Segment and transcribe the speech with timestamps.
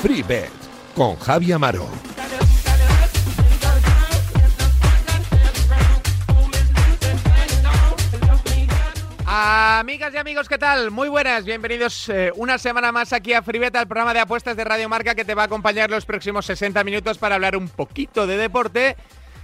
[0.00, 0.50] FreeBet
[0.94, 2.05] con Javi Amaro.
[9.78, 10.90] Amigas y amigos, ¿qué tal?
[10.90, 14.64] Muy buenas, bienvenidos eh, una semana más aquí a Fribeta, el programa de apuestas de
[14.64, 18.26] Radio Marca que te va a acompañar los próximos 60 minutos para hablar un poquito
[18.26, 18.96] de deporte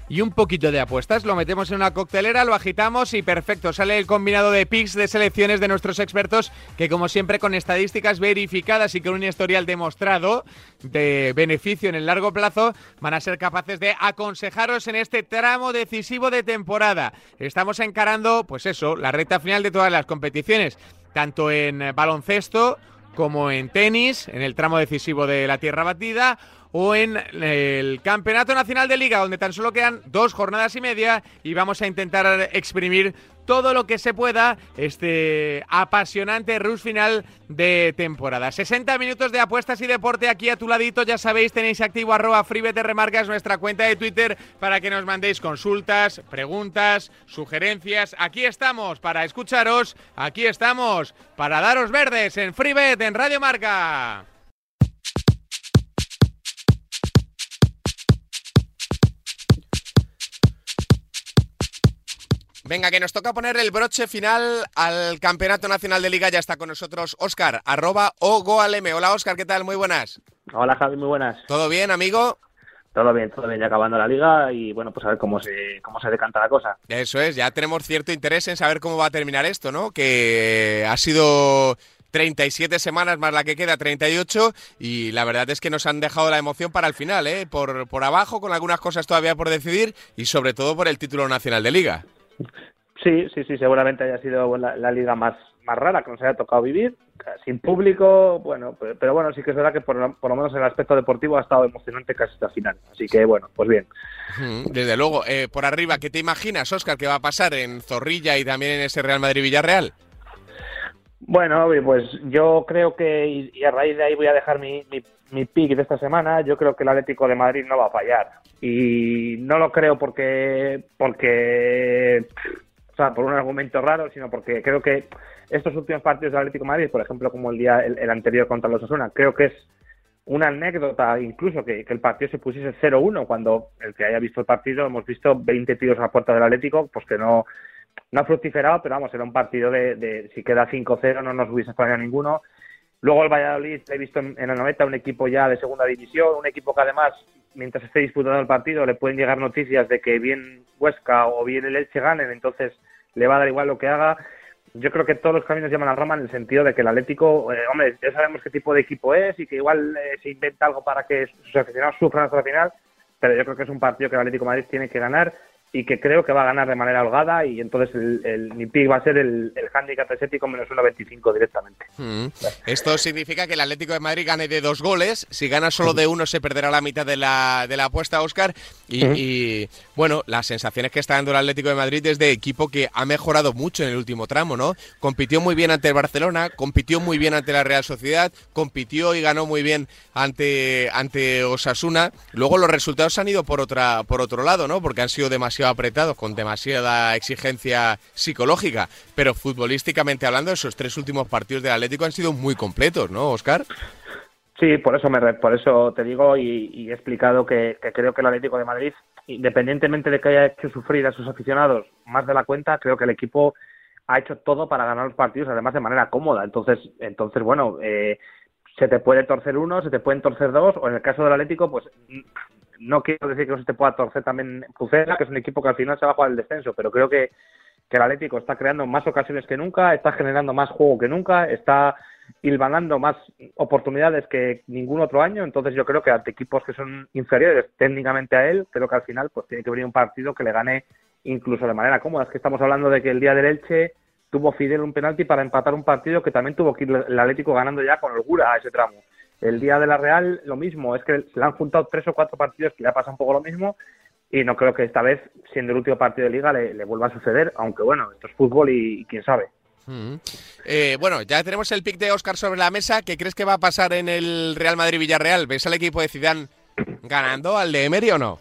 [0.08, 1.24] y un poquito de apuestas.
[1.24, 3.72] Lo metemos en una coctelera, lo agitamos y perfecto.
[3.72, 8.20] Sale el combinado de picks de selecciones de nuestros expertos que como siempre con estadísticas
[8.20, 10.44] verificadas y con un historial demostrado
[10.82, 15.72] de beneficio en el largo plazo van a ser capaces de aconsejaros en este tramo
[15.72, 17.12] decisivo de temporada.
[17.38, 20.78] Estamos encarando, pues eso, la recta final de todas las competiciones,
[21.12, 22.78] tanto en baloncesto
[23.14, 26.38] como en tenis, en el tramo decisivo de la tierra batida
[26.72, 31.22] o en el Campeonato Nacional de Liga, donde tan solo quedan dos jornadas y media
[31.42, 33.14] y vamos a intentar exprimir
[33.44, 38.52] todo lo que se pueda este apasionante rush final de temporada.
[38.52, 42.46] 60 minutos de apuestas y deporte aquí a tu ladito, ya sabéis, tenéis activo arroba
[42.48, 48.14] remarcas nuestra cuenta de Twitter para que nos mandéis consultas, preguntas, sugerencias.
[48.18, 54.31] Aquí estamos para escucharos, aquí estamos para daros verdes en FreeBet en Radio Marca.
[62.72, 66.30] Venga, que nos toca poner el broche final al Campeonato Nacional de Liga.
[66.30, 68.86] Ya está con nosotros Oscar, arroba ogoalm.
[68.94, 69.62] Hola Oscar, ¿qué tal?
[69.62, 70.22] Muy buenas.
[70.54, 71.36] Hola Javi, muy buenas.
[71.46, 72.38] ¿Todo bien, amigo?
[72.94, 75.82] Todo bien, todo bien, ya acabando la liga y bueno, pues a ver cómo se,
[75.82, 76.78] cómo se decanta la cosa.
[76.88, 79.90] Eso es, ya tenemos cierto interés en saber cómo va a terminar esto, ¿no?
[79.90, 81.76] Que ha sido
[82.10, 86.30] 37 semanas más la que queda, 38, y la verdad es que nos han dejado
[86.30, 87.46] la emoción para el final, ¿eh?
[87.46, 91.28] Por, por abajo, con algunas cosas todavía por decidir y sobre todo por el título
[91.28, 92.06] nacional de liga.
[93.02, 96.62] Sí, sí, sí, seguramente haya sido la, liga más, más rara que nos haya tocado
[96.62, 96.94] vivir,
[97.44, 100.64] sin público, bueno, pero, bueno, sí que es verdad que por, lo menos en el
[100.64, 103.86] aspecto deportivo ha estado emocionante casi hasta el final, así que bueno, pues bien.
[104.70, 108.38] Desde luego, eh, por arriba, ¿qué te imaginas, Oscar, que va a pasar en Zorrilla
[108.38, 109.92] y también en ese Real Madrid-Villarreal?
[111.20, 115.02] Bueno, pues yo creo que, y a raíz de ahí voy a dejar mi, mi,
[115.32, 117.90] mi pick de esta semana, yo creo que el Atlético de Madrid no va a
[117.90, 118.28] fallar.
[118.60, 122.26] Y no lo creo porque, porque
[123.10, 125.08] por un argumento raro, sino porque creo que
[125.50, 128.82] estos últimos partidos del Atlético Madrid, por ejemplo, como el día el, anterior contra los
[128.82, 129.52] Osasuna, creo que es
[130.24, 134.46] una anécdota incluso que, el partido se pusiese 0-1 cuando el que haya visto el
[134.46, 137.44] partido hemos visto 20 tiros a la puerta del Atlético, pues que no,
[138.12, 141.70] no ha fructiferado, pero vamos, era un partido de, si queda 5-0 no nos hubiese
[141.70, 142.42] extrañado ninguno.
[143.00, 146.36] Luego el Valladolid he visto en, en la noveta un equipo ya de segunda división,
[146.38, 147.12] un equipo que además
[147.54, 151.64] mientras esté disputando el partido le pueden llegar noticias de que bien Huesca o bien
[151.64, 152.72] el Elche ganen, entonces
[153.14, 154.16] le va a dar igual lo que haga.
[154.74, 156.88] Yo creo que todos los caminos llaman a Roma en el sentido de que el
[156.88, 160.30] Atlético, eh, hombre, ya sabemos qué tipo de equipo es y que igual eh, se
[160.30, 162.72] inventa algo para que sus aficionados sufran hasta la final,
[163.20, 165.32] pero yo creo que es un partido que el Atlético Madrid tiene que ganar
[165.74, 168.66] y que creo que va a ganar de manera holgada y entonces el, el mi
[168.66, 171.86] pick va a ser el, el handicap asiático menos 1.25 directamente.
[171.96, 172.26] Mm.
[172.66, 176.06] Esto significa que el Atlético de Madrid gane de dos goles, si gana solo de
[176.06, 178.52] uno se perderá la mitad de la, de la apuesta, Oscar,
[178.86, 182.68] y, y, bueno, las sensaciones que está dando el Atlético de Madrid es de equipo
[182.68, 184.74] que ha mejorado mucho en el último tramo, ¿no?
[185.00, 189.22] Compitió muy bien ante el Barcelona, compitió muy bien ante la Real Sociedad, compitió y
[189.22, 194.42] ganó muy bien ante, ante Osasuna, luego los resultados han ido por, otra, por otro
[194.42, 194.82] lado, ¿no?
[194.82, 201.28] Porque han sido demasiado apretados, con demasiada exigencia psicológica, pero futbolísticamente hablando, esos tres últimos
[201.28, 203.62] partidos del Atlético han sido muy completos, ¿no, Oscar?
[204.62, 208.26] Sí, por eso, me, por eso te digo y, he explicado que, creo que el
[208.28, 208.92] Atlético de Madrid,
[209.26, 213.04] independientemente de que haya hecho sufrir a sus aficionados más de la cuenta, creo que
[213.04, 213.54] el equipo
[214.06, 216.44] ha hecho todo para ganar los partidos, además de manera cómoda.
[216.44, 218.20] Entonces, entonces bueno, eh,
[218.78, 221.32] se te puede torcer uno, se te pueden torcer dos, o en el caso del
[221.32, 221.84] Atlético, pues
[222.82, 225.62] no quiero decir que no se te pueda torcer también Pucela, que es un equipo
[225.62, 227.30] que al final se va a jugar el descenso, pero creo que,
[227.88, 231.44] que el Atlético está creando más ocasiones que nunca, está generando más juego que nunca,
[231.44, 231.96] está
[232.40, 233.16] hilvanando más
[233.56, 238.36] oportunidades que ningún otro año, entonces yo creo que ante equipos que son inferiores técnicamente
[238.36, 240.84] a él, creo que al final pues tiene que venir un partido que le gane
[241.24, 242.24] incluso de manera cómoda.
[242.24, 243.92] Es que estamos hablando de que el día del Elche
[244.30, 247.54] tuvo Fidel un penalti para empatar un partido que también tuvo que ir el Atlético
[247.54, 248.94] ganando ya con holgura a ese tramo.
[249.42, 252.14] El día de la Real, lo mismo, es que se le han juntado tres o
[252.14, 253.76] cuatro partidos que ya pasa un poco lo mismo
[254.30, 255.20] y no creo que esta vez,
[255.52, 258.70] siendo el último partido de liga, le, vuelva a suceder, aunque bueno, esto es fútbol
[258.70, 259.48] y, quién sabe.
[259.86, 260.14] Mm.
[260.64, 263.02] Eh, bueno, ya tenemos el pick de Oscar sobre la mesa.
[263.02, 265.46] ¿Qué crees que va a pasar en el Real Madrid-Villarreal?
[265.46, 266.46] ¿Ves al equipo de Zidane
[267.02, 268.38] ganando al de Emery o no?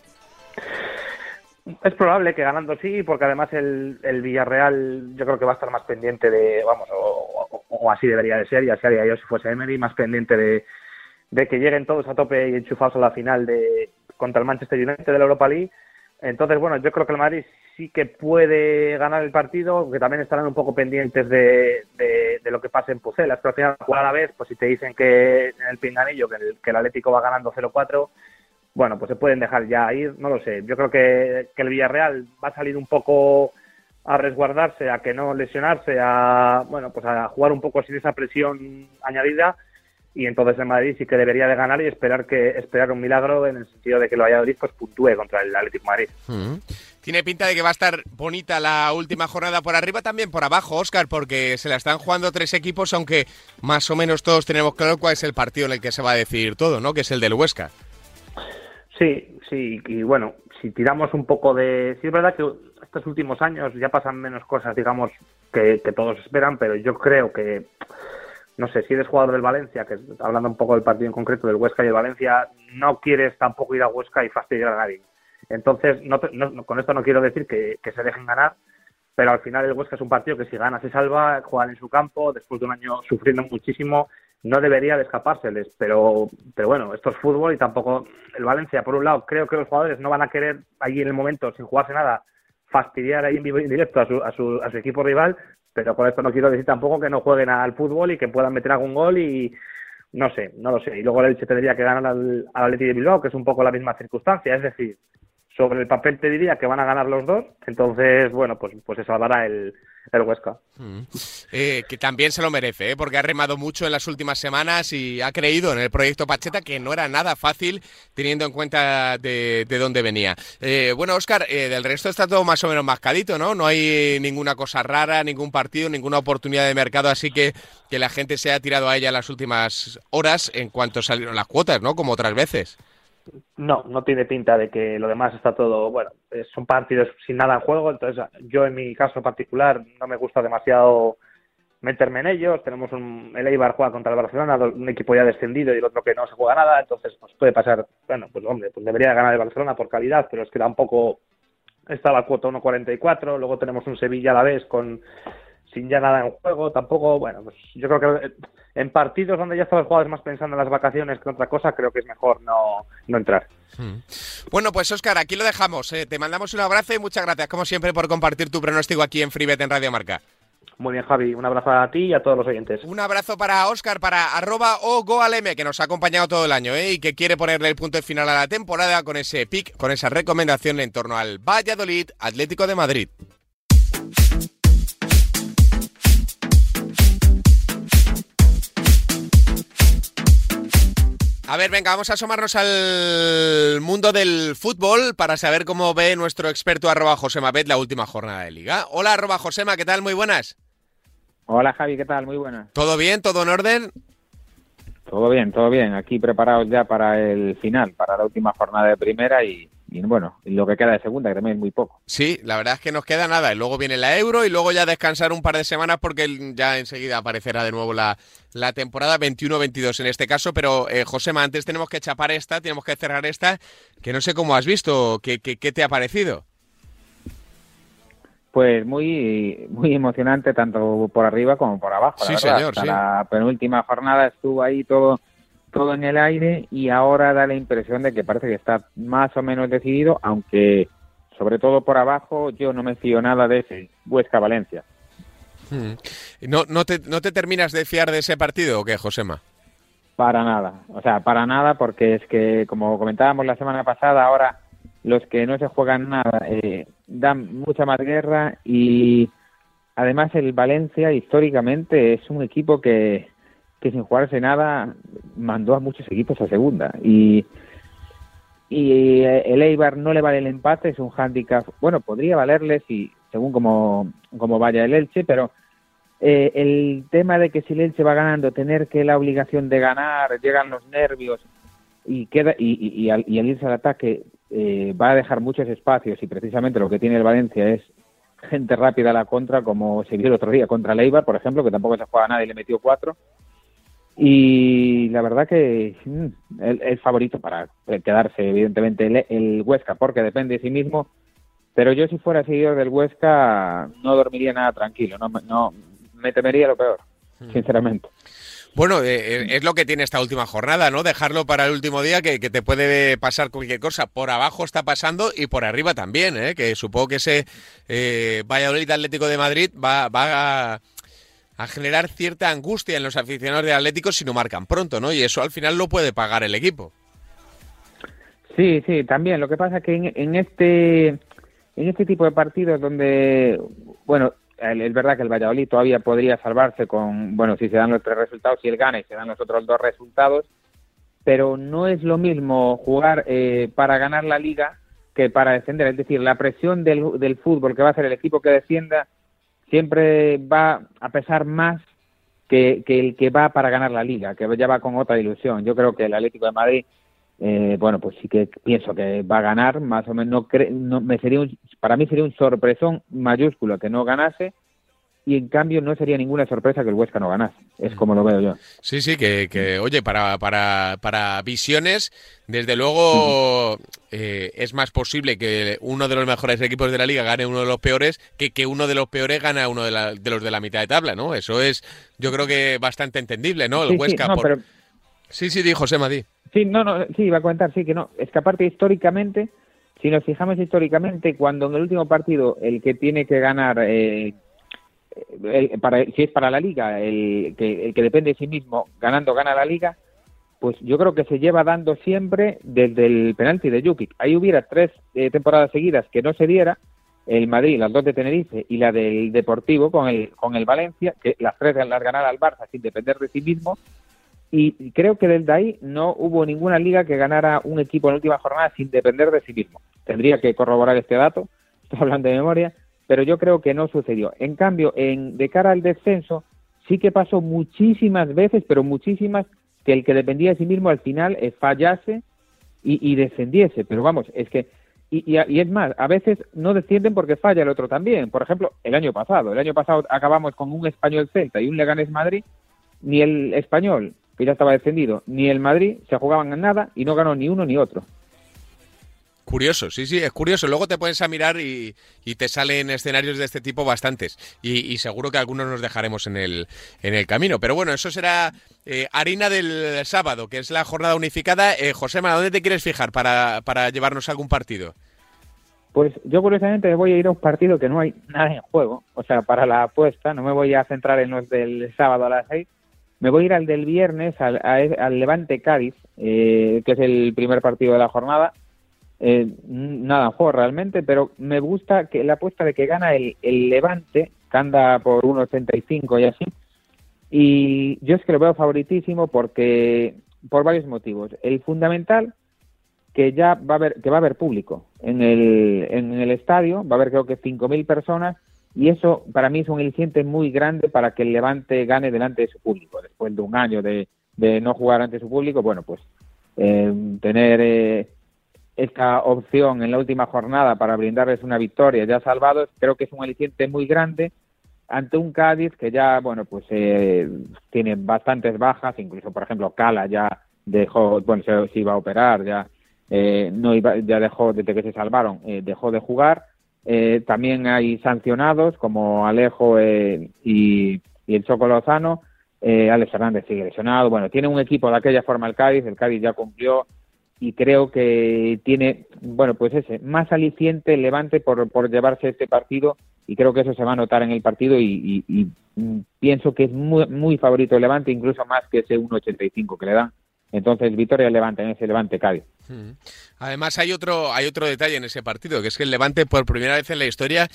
[1.84, 5.56] Es probable que ganando sí, porque además el, el Villarreal yo creo que va a
[5.56, 9.24] estar más pendiente de, vamos, o, así debería de ser, y así haría yo si
[9.24, 10.66] fuese Emery, más pendiente de,
[11.32, 14.78] de que lleguen todos a tope y enchufados a la final de contra el Manchester
[14.78, 15.72] United de la Europa League.
[16.22, 17.44] Entonces, bueno, yo creo que el Madrid
[17.76, 22.62] sí que puede ganar el partido, aunque también estarán un poco pendientes de, de, lo
[22.62, 23.40] que pase en Pucelas.
[23.42, 26.28] Pero al final, jugar a la vez, pues si te dicen que en el pinganillo
[26.30, 28.10] que el, Atlético va ganando 0-4,
[28.76, 30.62] bueno, pues se pueden dejar ya ir, no lo sé.
[30.66, 33.52] Yo creo que, que el Villarreal va a salir un poco
[34.04, 38.14] a resguardarse, a que no lesionarse, a bueno, pues a jugar un poco sin esa
[38.14, 39.56] presión añadida
[40.14, 43.48] y entonces el Madrid sí que debería de ganar y esperar que esperar un milagro
[43.48, 46.10] en el sentido de que el Valladolid pues puntúe contra el Atlético Madrid.
[46.28, 46.56] Mm.
[47.02, 50.44] Tiene pinta de que va a estar bonita la última jornada por arriba, también por
[50.44, 53.26] abajo, Oscar, porque se la están jugando tres equipos, aunque
[53.62, 56.12] más o menos todos tenemos claro cuál es el partido en el que se va
[56.12, 56.94] a decidir todo, ¿no?
[56.94, 57.72] Que es el del Huesca.
[59.00, 61.98] Sí, sí, y bueno, si tiramos un poco de...
[62.02, 62.46] Sí, es verdad que
[62.84, 65.12] estos últimos años ya pasan menos cosas, digamos,
[65.52, 67.66] que, que todos esperan, pero yo creo que
[68.58, 71.48] no sé, si eres jugador del Valencia, que hablando un poco del partido en concreto
[71.48, 75.02] del Huesca y el Valencia, no quieres tampoco ir a Huesca y fastidiar a nadie.
[75.50, 76.20] Entonces, no,
[76.66, 78.56] con esto no quiero decir que, se dejen ganar,
[79.16, 81.76] pero al final el Huesca es un partido que si gana se salva, juegan en
[81.76, 84.10] su campo, después de un año sufriendo muchísimo,
[84.44, 88.08] no debería de escapárseles, pero, pero bueno, esto es fútbol y tampoco
[88.38, 91.08] el Valencia, por un lado, creo que los jugadores no van a querer allí en
[91.08, 92.24] el momento, sin jugarse nada,
[92.68, 95.38] fastidiar ahí en vivo y en directo a su, a su, a su equipo rival,
[95.74, 98.54] pero con esto no quiero decir tampoco que no jueguen al fútbol y que puedan
[98.54, 99.54] meter algún gol y
[100.14, 100.98] no sé, no lo sé.
[100.98, 103.64] Y luego el Elche tendría que ganar al, al de Bilbao, que es un poco
[103.64, 104.98] la misma circunstancia, es decir,
[105.56, 108.98] sobre el papel te diría que van a ganar los dos, entonces, bueno, pues, pues
[108.98, 109.74] se salvará el,
[110.12, 110.58] el Huesca.
[110.78, 111.02] Mm.
[111.52, 112.98] Eh, que también se lo merece, ¿eh?
[112.98, 116.62] porque ha remado mucho en las últimas semanas y ha creído en el proyecto Pacheta,
[116.62, 117.82] que no era nada fácil
[118.14, 120.36] teniendo en cuenta de, dónde venía.
[120.60, 123.56] Eh, bueno, Oscar, del resto está todo más o menos mascadito, ¿no?
[123.56, 127.54] No hay ninguna cosa rara, ningún partido, ninguna oportunidad de mercado, así que
[127.90, 131.36] que la gente se ha tirado a ella en las últimas horas en cuanto salieron
[131.36, 131.94] las cuotas, ¿no?
[131.94, 132.78] Como otras veces.
[133.58, 136.10] No, no tiene pinta de que lo demás está todo, bueno,
[136.54, 140.42] son partidos sin nada en juego, entonces yo en mi caso particular no me gusta
[140.42, 141.18] demasiado
[141.82, 145.74] meterme en ellos, tenemos un, el Eibar juega contra el Barcelona, un equipo ya descendido
[145.74, 148.70] y el otro que no se juega nada, entonces pues puede pasar, bueno, pues hombre,
[148.72, 151.20] pues debería ganar el Barcelona por calidad, pero es que tampoco
[151.88, 155.02] está la cuota 1.44, luego tenemos un Sevilla a la vez con
[155.74, 158.32] sin ya nada en juego, tampoco, bueno, pues yo creo que
[158.76, 161.72] en partidos donde ya están los jugadores más pensando en las vacaciones que otra cosa,
[161.74, 163.48] creo que es mejor no, no entrar.
[163.78, 164.00] Hmm.
[164.52, 165.92] Bueno, pues Óscar, aquí lo dejamos.
[165.94, 166.06] Eh.
[166.06, 169.32] Te mandamos un abrazo y muchas gracias, como siempre, por compartir tu pronóstico aquí en
[169.32, 170.22] FreeBet en Radio Marca.
[170.78, 171.36] Muy bien, Javi.
[171.36, 172.84] Un abrazo a ti y a todos los oyentes.
[172.84, 176.74] Un abrazo para Óscar, para arroba o goalm, que nos ha acompañado todo el año
[176.74, 176.94] ¿eh?
[176.94, 180.10] y que quiere ponerle el punto final a la temporada con ese pick, con esa
[180.10, 183.10] recomendación en torno al Valladolid Atlético de Madrid.
[191.48, 196.50] A ver, venga, vamos a asomarnos al mundo del fútbol para saber cómo ve nuestro
[196.50, 198.86] experto arroba Josema Bet la última jornada de liga.
[198.92, 200.02] Hola arroba Josema, ¿qué tal?
[200.02, 200.56] Muy buenas.
[201.48, 202.26] Hola Javi, ¿qué tal?
[202.26, 202.72] Muy buenas.
[202.74, 203.22] ¿Todo bien?
[203.22, 203.92] ¿Todo en orden?
[205.10, 205.94] Todo bien, todo bien.
[205.96, 210.38] Aquí preparados ya para el final, para la última jornada de primera y, y bueno,
[210.46, 212.00] lo que queda de segunda, que también es muy poco.
[212.06, 213.52] Sí, la verdad es que nos queda nada.
[213.52, 216.80] Y luego viene la Euro y luego ya descansar un par de semanas porque ya
[216.80, 218.18] enseguida aparecerá de nuevo la,
[218.54, 220.54] la temporada 21-22 en este caso.
[220.54, 223.58] Pero, eh, Josema, antes tenemos que chapar esta, tenemos que cerrar esta,
[224.02, 226.46] que no sé cómo has visto, ¿qué, qué, te ha parecido?
[228.52, 232.24] Pues muy muy emocionante tanto por arriba como por abajo.
[232.24, 232.74] Sí, señor.
[232.86, 235.20] La penúltima jornada estuvo ahí todo
[235.72, 239.36] todo en el aire y ahora da la impresión de que parece que está más
[239.36, 240.88] o menos decidido, aunque
[241.38, 244.84] sobre todo por abajo yo no me fío nada de ese Huesca-Valencia.
[245.70, 245.94] Hmm.
[246.48, 249.42] ¿No, no, te, ¿No te terminas de fiar de ese partido o qué, Josema?
[250.18, 254.60] Para nada, o sea, para nada porque es que, como comentábamos la semana pasada, ahora
[255.04, 259.30] los que no se juegan nada eh, dan mucha más guerra y
[259.96, 263.30] además el Valencia históricamente es un equipo que,
[263.82, 264.96] que sin jugarse nada
[265.36, 266.94] mandó a muchos equipos a segunda.
[267.04, 267.46] Y,
[268.70, 272.84] y eh, el Eibar no le vale el empate, es un hándicap, bueno, podría valerle
[272.88, 274.14] si, según como,
[274.60, 275.52] vaya el Elche, pero
[276.20, 279.80] eh, el tema de que si el Elche va ganando, tener que la obligación de
[279.80, 281.42] ganar, llegan los nervios
[282.06, 286.28] y queda y, y, al, irse al ataque eh, va a dejar muchos espacios y
[286.28, 287.82] precisamente lo que tiene el Valencia es
[288.50, 291.36] gente rápida a la contra, como se vio el otro día contra el Eibar, por
[291.36, 293.18] ejemplo, que tampoco se juega nada y le metió cuatro
[294.18, 297.70] Y la verdad que mm, el, favorito para
[298.04, 301.08] quedarse, evidentemente, el, el, Huesca, porque depende de sí mismo.
[301.74, 305.74] Pero yo, si fuera seguidor del Huesca, no dormiría nada tranquilo, no, no
[306.14, 307.00] me temería lo peor,
[307.40, 307.52] hmm.
[307.52, 308.10] sinceramente.
[308.74, 311.04] Bueno, eh, eh, es lo que tiene esta última jornada, ¿no?
[311.04, 314.08] Dejarlo para el último día, que, te puede pasar cualquier cosa.
[314.08, 316.56] Por abajo está pasando y por arriba también, ¿eh?
[316.56, 317.46] Que supongo que ese
[317.90, 320.82] eh, Valladolid Atlético de Madrid va, va a,
[321.68, 325.12] generar cierta angustia en los aficionados de Atlético si no marcan pronto, ¿no?
[325.12, 326.92] Y eso al final lo puede pagar el equipo.
[328.56, 329.40] Sí, sí, también.
[329.40, 331.08] Lo que pasa es que en, en este
[331.76, 333.60] en este tipo de partidos donde,
[334.06, 338.04] bueno, es verdad que el Valladolid todavía podría salvarse con, bueno, si se dan los
[338.04, 340.46] tres resultados, si él gana y se dan los otros dos resultados,
[341.24, 344.80] pero no es lo mismo jugar eh, para ganar la liga
[345.16, 345.88] que para defender.
[345.88, 349.08] Es decir, la presión del, del fútbol que va a hacer el equipo que defienda
[349.72, 351.82] siempre va a pesar más
[352.48, 355.66] que, el que va para ganar la liga, que ya va con otra ilusión.
[355.66, 356.86] Yo creo que el Atlético de Madrid
[357.44, 361.18] eh, bueno, pues sí que pienso que va a ganar, más o menos, no, me
[361.18, 361.40] sería
[361.80, 364.54] para mí sería un sorpresón mayúsculo que no ganase,
[365.26, 367.56] y en cambio no sería ninguna sorpresa que el Huesca no ganase.
[367.78, 368.56] Es como lo veo yo.
[368.82, 372.12] Sí, sí, que, que oye, para, para, para visiones,
[372.48, 373.78] desde luego
[374.12, 377.60] eh, es más posible que uno de los mejores equipos de la liga gane uno
[377.60, 380.52] de los peores que que uno de los peores gane a uno de, los de
[380.52, 381.36] la mitad de tabla, ¿no?
[381.36, 381.84] Eso es,
[382.18, 383.84] yo creo que bastante entendible, ¿no?
[383.84, 384.28] El Huesca.
[385.30, 386.26] Sí, sí, dijo José Madí.
[386.54, 388.10] Sí, no, no, sí, iba a comentar, sí, que no.
[388.18, 389.50] Es que aparte históricamente,
[390.02, 394.34] si nos fijamos históricamente, cuando en el último partido el que tiene que ganar, eh,
[395.82, 399.34] para, si es para la liga, el que, el que depende de sí mismo, ganando
[399.34, 399.98] gana la liga,
[400.60, 404.14] pues yo creo que se lleva dando siempre desde el penalti de Jukic.
[404.20, 406.78] Ahí hubiera tres eh, temporadas seguidas que no se diera,
[407.26, 411.16] el Madrid, las dos de Tenerife y la del Deportivo con el, con el Valencia,
[411.22, 413.78] que las tres las ganara al Barça sin depender de sí mismo,
[414.52, 418.16] y creo que desde ahí no hubo ninguna liga que ganara un equipo en la
[418.18, 419.82] última jornada sin depender de sí mismo.
[420.04, 421.48] Tendría que corroborar este dato,
[421.84, 422.74] estoy hablando de memoria,
[423.12, 424.32] pero yo creo que no sucedió.
[424.40, 426.46] En cambio, en, de cara al descenso,
[426.88, 429.46] sí que pasó muchísimas veces, pero muchísimas,
[429.84, 432.24] que el que dependía de sí mismo al final eh, fallase
[432.82, 433.84] y, descendiese.
[433.84, 434.70] Pero vamos, es que,
[435.10, 438.30] y, y, es más, a veces no descienden porque falla el otro también.
[438.30, 441.76] Por ejemplo, el año pasado, el año pasado acabamos con un español Celta y un
[441.76, 442.46] Leganés Madrid,
[443.02, 447.04] ni el español que ya estaba defendido, ni el Madrid se jugaban en nada y
[447.04, 448.04] no ganó ni uno ni otro.
[449.52, 450.66] Curioso, sí, sí, es curioso.
[450.68, 451.94] Luego te pones a mirar y,
[452.38, 454.38] te salen escenarios de este tipo bastantes.
[454.62, 456.68] Y, seguro que algunos nos dejaremos en el,
[457.04, 457.60] en el camino.
[457.60, 458.54] Pero bueno, eso será
[458.86, 461.74] eh, harina del sábado, que es la jornada unificada.
[461.74, 464.94] Eh, José, ¿a dónde te quieres fijar para, para llevarnos algún partido?
[465.92, 468.62] Pues yo curiosamente me voy a ir a un partido que no hay nada en
[468.62, 469.04] juego.
[469.16, 472.30] O sea, para la apuesta, no me voy a centrar en los del sábado a
[472.30, 472.70] las seis
[473.22, 477.34] me voy a ir al del viernes, al, al Levante Cádiz, eh, que es el
[477.36, 478.52] primer partido de la jornada.
[479.24, 483.38] Eh, nada en juego realmente, pero me gusta que la apuesta de que gana el,
[483.44, 486.46] el Levante, que anda por 1.85 y así.
[487.30, 490.16] Y yo es que lo veo favoritísimo porque
[490.50, 491.36] por varios motivos.
[491.44, 492.34] El fundamental
[493.14, 496.84] que ya va a haber que va a haber público en el en el estadio,
[496.88, 498.38] va a haber creo que 5000 personas
[498.74, 502.44] y eso para mí es un aliciente muy grande para que el Levante gane delante
[502.44, 503.02] de su público.
[503.02, 506.00] Después de un año de, de no jugar ante su público, bueno, pues
[506.58, 508.08] eh, tener eh,
[508.84, 513.12] esta opción en la última jornada para brindarles una victoria ya salvados, creo que es
[513.12, 514.32] un aliciente muy grande
[514.88, 517.30] ante un Cádiz que ya, bueno, pues eh,
[517.70, 522.68] tiene bastantes bajas, incluso, por ejemplo, Cala ya dejó, bueno, se, iba a operar, ya
[523.10, 526.46] eh, no iba, ya dejó, desde que se salvaron, dejó de jugar
[526.84, 532.22] eh, también hay sancionados como Alejo eh, y, el Choco Lozano.
[532.60, 534.10] Eh, Alex Hernández sigue lesionado.
[534.10, 535.86] Bueno, tiene un equipo de aquella forma el Cádiz.
[535.86, 536.88] El Cádiz ya cumplió
[537.42, 542.98] y creo que tiene, bueno, pues ese, más aliciente Levante por, por llevarse este partido
[543.26, 545.42] y creo que eso se va a notar en el partido y, y,
[545.76, 549.94] y pienso que es muy, muy favorito Levante, incluso más que ese 1.85 que le
[549.94, 550.14] dan.
[550.52, 552.44] Entonces, Vitoria Levante, en ese Levante Cádiz.
[553.40, 556.46] Además, hay otro, hay otro detalle en ese partido, que es que el Levante, por
[556.46, 557.48] primera vez en la historia,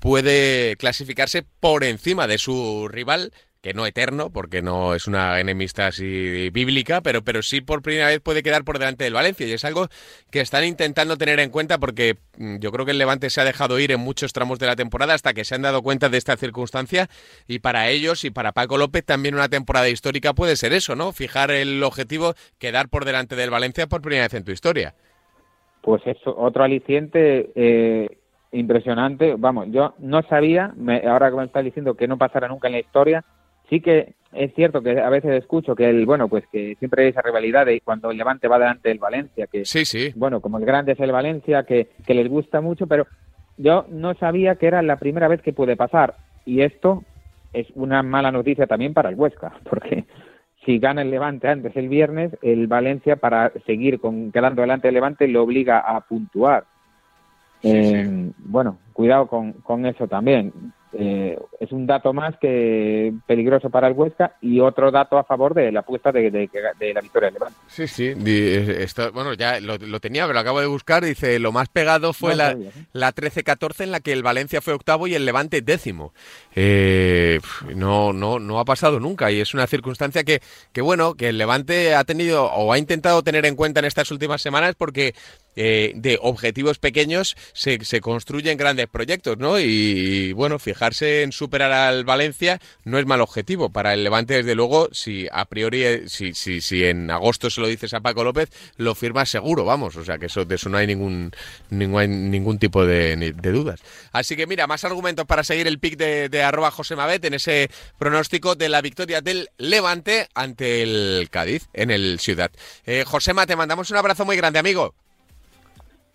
[0.00, 5.88] puede clasificarse por encima de su rival que no eterno, porque no es una enemistad
[5.88, 9.46] así bíblica, pero, pero sí por primera vez puede quedar por delante del Valencia.
[9.46, 9.88] Y es algo
[10.30, 13.44] que están intentando tener en cuenta porque mm, yo creo que el Levante se ha
[13.44, 16.16] dejado ir en muchos tramos de la temporada hasta que se han dado cuenta de
[16.16, 17.08] esta circunstancia.
[17.46, 21.12] Y para ellos y para Paco López también una temporada histórica puede ser eso, ¿no?
[21.12, 24.94] Fijar el objetivo, quedar por delante del Valencia por primera vez en tu historia.
[25.82, 28.08] Pues eso, otro aliciente eh,
[28.52, 29.34] impresionante.
[29.36, 30.72] Vamos, yo no sabía,
[31.06, 33.24] ahora que me estás diciendo que no pasará nunca en la historia,
[33.70, 37.10] sí que es cierto que a veces escucho que el bueno pues que siempre hay
[37.10, 40.12] esa rivalidad de cuando el Levante va delante del Valencia que sí sí.
[40.14, 43.06] bueno como el grande es el Valencia que, que les gusta mucho pero
[43.62, 46.16] yo no sabía que era la primera vez que puede pasar.
[46.46, 47.04] Y esto
[47.52, 50.04] es una mala noticia también para el Huesca porque
[50.64, 54.94] si gana el Levante antes el viernes el Valencia para seguir con quedando delante del
[54.94, 56.64] Levante lo obliga a puntuar.
[57.62, 60.50] Eh, bueno cuidado con, con eso también
[60.92, 65.54] eh, es un dato más que peligroso para el Huesca y otro dato a favor
[65.54, 67.58] de la apuesta de, la victoria del Levante.
[67.68, 71.68] Sí, sí, esto, bueno, ya lo, tenía, pero lo acabo de buscar, dice, lo más
[71.68, 72.56] pegado fue la,
[72.92, 76.12] la 13-14 en la que el Valencia fue octavo y el Levante décimo.
[76.56, 77.38] Eh,
[77.76, 80.40] no, no, no ha pasado nunca y es una circunstancia que,
[80.72, 84.10] que, bueno, que el Levante ha tenido o ha intentado tener en cuenta en estas
[84.10, 85.14] últimas semanas porque
[85.56, 89.58] eh, de objetivos pequeños se, se, construyen grandes proyectos, ¿no?
[89.58, 93.70] Y, bueno, fijarse en superar al Valencia no es mal objetivo.
[93.70, 97.60] Para el Levante, desde luego, si a priori, eh, si, si, si en agosto se
[97.60, 99.96] lo dices a Paco López, lo firma seguro, vamos.
[99.96, 101.32] O sea, que eso, de eso no hay ningún,
[101.70, 103.80] ningún, ningún tipo de, de dudas.
[104.12, 107.34] Así que mira, más argumentos para seguir el pick de, de arroba José Mabet en
[107.34, 112.50] ese pronóstico de la victoria del Levante ante el Cádiz en el Ciudad.
[112.86, 114.94] Eh, Josema, te mandamos un abrazo muy grande, amigo.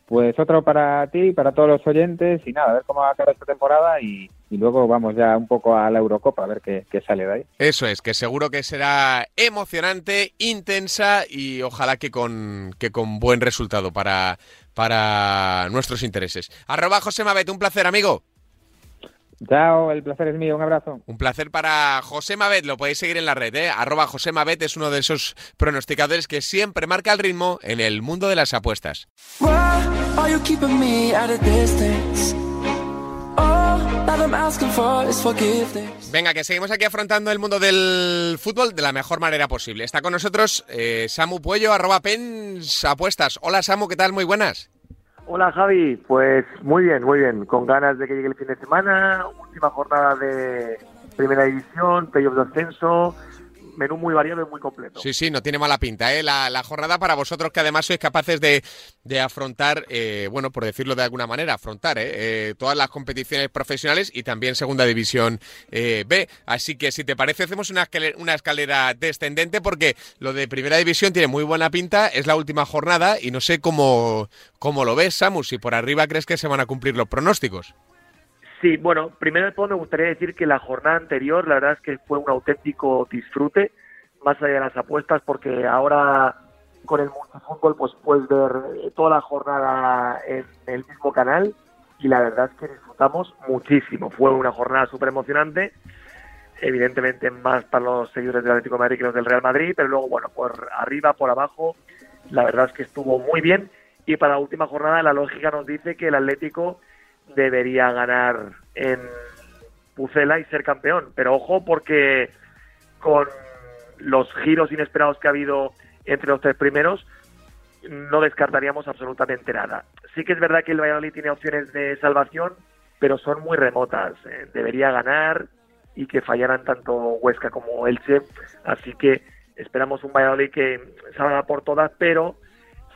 [0.05, 3.11] Pues otro para ti, para todos los oyentes y nada, a ver cómo va a
[3.13, 6.85] acabar esta temporada y, luego vamos ya un poco a la Eurocopa a ver qué,
[7.05, 7.45] sale de ahí.
[7.57, 13.41] Eso es, que seguro que será emocionante, intensa y ojalá que con, que con buen
[13.41, 14.37] resultado para,
[14.73, 16.51] para nuestros intereses.
[16.67, 18.23] Arroba José Mabet, un placer amigo.
[19.47, 21.01] Chao, el placer es mío, un abrazo.
[21.05, 23.69] Un placer para José Mabet, lo podéis seguir en la red, ¿eh?
[23.69, 28.01] Arroba José Mabet es uno de esos pronosticadores que siempre marca el ritmo en el
[28.01, 29.07] mundo de las apuestas.
[36.11, 39.83] Venga, que seguimos aquí afrontando el mundo del fútbol de la mejor manera posible.
[39.83, 43.37] Está con nosotros eh, Samu Puello, arroba Pens Apuestas.
[43.41, 44.13] Hola Samu, ¿qué tal?
[44.13, 44.69] Muy buenas.
[45.27, 48.55] Hola Javi, pues muy bien, muy bien, con ganas de que llegue el fin de
[48.57, 50.77] semana, última jornada de
[51.15, 53.15] primera división, playoff de ascenso,
[53.77, 54.99] menú muy variado y muy completo.
[54.99, 56.13] Sí, sí, no tiene mala pinta.
[56.13, 56.23] ¿eh?
[56.23, 58.63] La, jornada para vosotros que además sois capaces de,
[59.03, 62.49] de afrontar, eh, bueno, por decirlo de alguna manera, afrontar ¿eh?
[62.49, 65.39] eh todas las competiciones profesionales y también Segunda División
[65.71, 66.27] eh, B.
[66.45, 70.77] Así que si te parece hacemos una escalera, una escalera descendente porque lo de Primera
[70.77, 74.95] División tiene muy buena pinta, es la última jornada y no sé cómo, cómo lo
[74.95, 77.75] ves, Samus, si por arriba crees que se van a cumplir los pronósticos.
[78.65, 81.81] Sí, bueno, primero de todo me gustaría decir que la jornada anterior, la verdad es
[81.81, 83.71] que fue un auténtico disfrute,
[84.23, 86.33] más allá de las apuestas, porque ahora
[86.83, 88.51] con el multifútbol pues puedes ver
[88.83, 91.53] eh, toda la jornada en el mismo canal
[91.99, 94.09] y la verdad es que disfrutamos muchísimo.
[94.09, 95.71] Fue una jornada súper emocionante,
[96.59, 99.89] evidentemente más para los seguidores del Atlético de Madrid que los del Real Madrid, pero
[99.89, 101.75] luego, bueno, por arriba, por abajo,
[102.31, 103.69] la verdad es que estuvo muy bien
[104.07, 106.79] y para la última jornada la lógica nos dice que el Atlético
[107.35, 108.99] debería ganar en
[109.95, 111.11] Pucela y ser campeón.
[111.15, 112.29] Pero ojo porque
[112.99, 113.27] con
[113.97, 115.71] los giros inesperados que ha habido
[116.05, 117.05] entre los tres primeros,
[117.89, 119.85] no descartaríamos absolutamente nada.
[120.13, 122.53] Sí que es verdad que el Valladolid tiene opciones de salvación,
[122.99, 124.13] pero son muy remotas.
[124.25, 125.45] Eh, debería ganar
[125.95, 128.21] y que fallaran tanto Huesca como Elche.
[128.63, 129.21] Así que
[129.55, 130.79] esperamos un Valladolid que
[131.15, 132.35] salga por todas, pero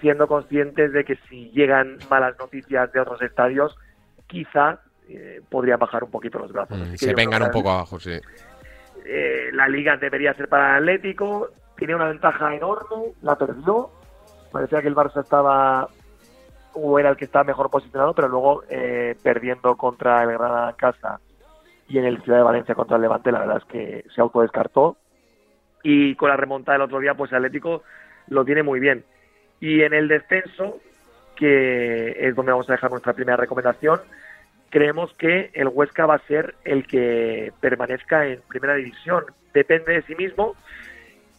[0.02, 3.78] siendo conscientes de que si llegan malas noticias de otros estadios,
[4.30, 6.78] quizá eh, podría bajar un poquito los brazos.
[6.78, 8.18] Mm, se vengan un poco abajo, sí.
[9.06, 13.90] Eh, la liga debería ser para el Atlético, tiene una ventaja enorme, la perdió,
[14.52, 15.90] parecía que el Barça estaba
[16.74, 20.76] o era el que estaba mejor posicionado, pero luego eh, perdiendo contra el Granada en
[20.76, 21.20] casa
[21.88, 24.96] y en el Ciudad de Valencia contra el Levante, la verdad es que se autodescartó
[25.82, 27.82] y con la remontada del otro día, pues el Atlético
[28.28, 29.04] lo tiene muy bien.
[29.60, 30.78] Y en el descenso,
[31.36, 34.00] que es donde vamos a dejar nuestra primera recomendación,
[34.70, 39.26] creemos que el Huesca va a ser el que permanezca en primera división.
[39.54, 40.56] Depende de sí mismo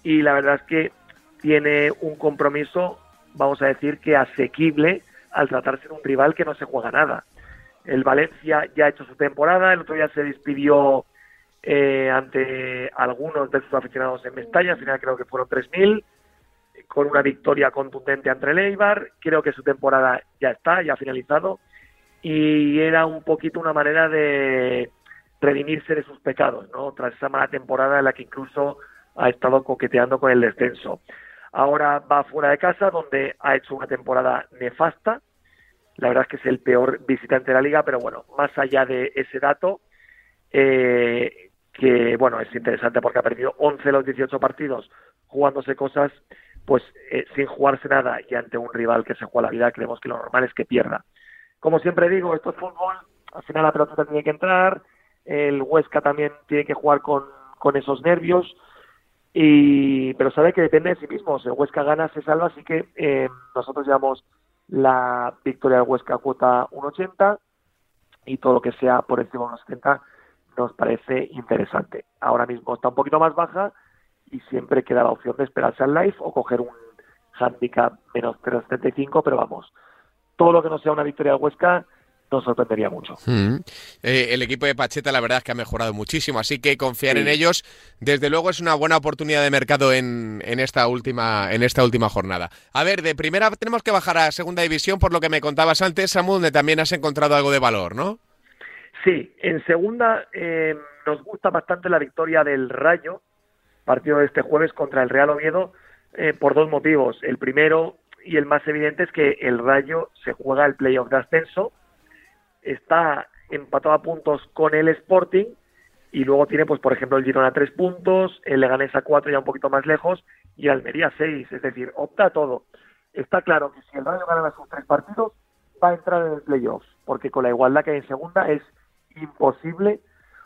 [0.03, 0.93] y la verdad es que
[1.41, 2.99] tiene un compromiso,
[3.35, 7.25] vamos a decir que asequible al tratarse de un rival que no se juega nada.
[7.85, 11.05] El Valencia ya ha hecho su temporada, el otro día se despidió
[11.63, 16.05] eh, ante algunos de sus aficionados en Mestalla, al final creo que fueron 3.000,
[16.89, 19.13] con una victoria contundente ante el Eibar.
[19.21, 21.61] Creo que su temporada ya está, ya ha finalizado
[22.23, 24.91] y era un poquito una manera de
[25.41, 26.93] redimirse de sus pecados, ¿no?
[26.93, 28.79] Tras esa mala temporada en la que incluso
[29.17, 31.01] ha estado coqueteando con el descenso.
[31.53, 35.21] Ahora va fuera de casa, donde ha hecho una temporada nefasta.
[35.97, 38.85] La verdad es que es el peor visitante de la liga, pero bueno, más allá
[38.85, 39.81] de ese dato,
[40.53, 44.91] eh, que, bueno, es interesante porque ha perdido 11 de los 18 partidos
[45.27, 46.13] jugándose cosas,
[46.67, 50.01] pues eh, sin jugarse nada y ante un rival que se juega la vida, creemos
[50.01, 51.05] que lo normal es que pierda.
[51.61, 52.97] Como siempre digo, esto es fútbol,
[53.33, 54.83] al final la pelota tiene que entrar,
[55.25, 57.25] el Huesca también tiene que jugar con,
[57.75, 58.57] esos nervios,
[59.33, 61.39] y pero sabe que depende de sí mismo.
[61.39, 64.25] Si el Huesca gana, se salva, así que eh, nosotros llevamos
[64.69, 67.39] la victoria del Huesca cuota 1.80
[68.27, 70.01] y todo lo que sea por encima de 1.70
[70.57, 72.05] nos parece interesante.
[72.21, 73.73] Ahora mismo está un poquito más baja
[74.31, 76.71] y siempre queda la opción de esperarse al live o coger un
[77.39, 79.73] handicap menos 3.75, pero vamos,
[80.41, 81.85] todo lo que no sea una victoria del Huesca
[82.33, 83.17] nos sorprendería mucho.
[83.27, 83.57] Mm.
[84.03, 87.19] Eh, el equipo de Pacheta la verdad es que ha mejorado muchísimo, así que confiar
[87.19, 87.63] en ellos
[88.01, 92.09] desde luego es una buena oportunidad de mercado en, en, esta última, en esta última
[92.09, 92.49] jornada.
[92.73, 95.83] A ver, de primera tenemos que bajar a segunda división por lo que me contabas
[95.83, 98.19] antes, Samu, donde también has encontrado algo de valor, ¿no?
[99.05, 100.75] Sí, en segunda eh,
[101.05, 103.21] nos gusta bastante la victoria del Rayo,
[103.85, 105.75] partido de este jueves contra el Real Oviedo,
[106.15, 107.19] eh, por dos motivos.
[107.21, 111.17] El primero y el más evidente es que el Rayo se juega el playoff de
[111.17, 111.73] ascenso,
[112.63, 115.47] está empatado a puntos con el Sporting
[116.13, 119.39] y luego tiene, pues por ejemplo, el Girona tres puntos, el Leganés a cuatro ya
[119.39, 120.25] un poquito más lejos
[120.57, 122.65] y Almería seis, es decir, opta a todo.
[123.13, 125.33] Está claro que si el Rayo gana sus tres partidos
[125.83, 128.63] va a entrar en el playoff, porque con la igualdad que hay en segunda es
[129.17, 130.01] imposible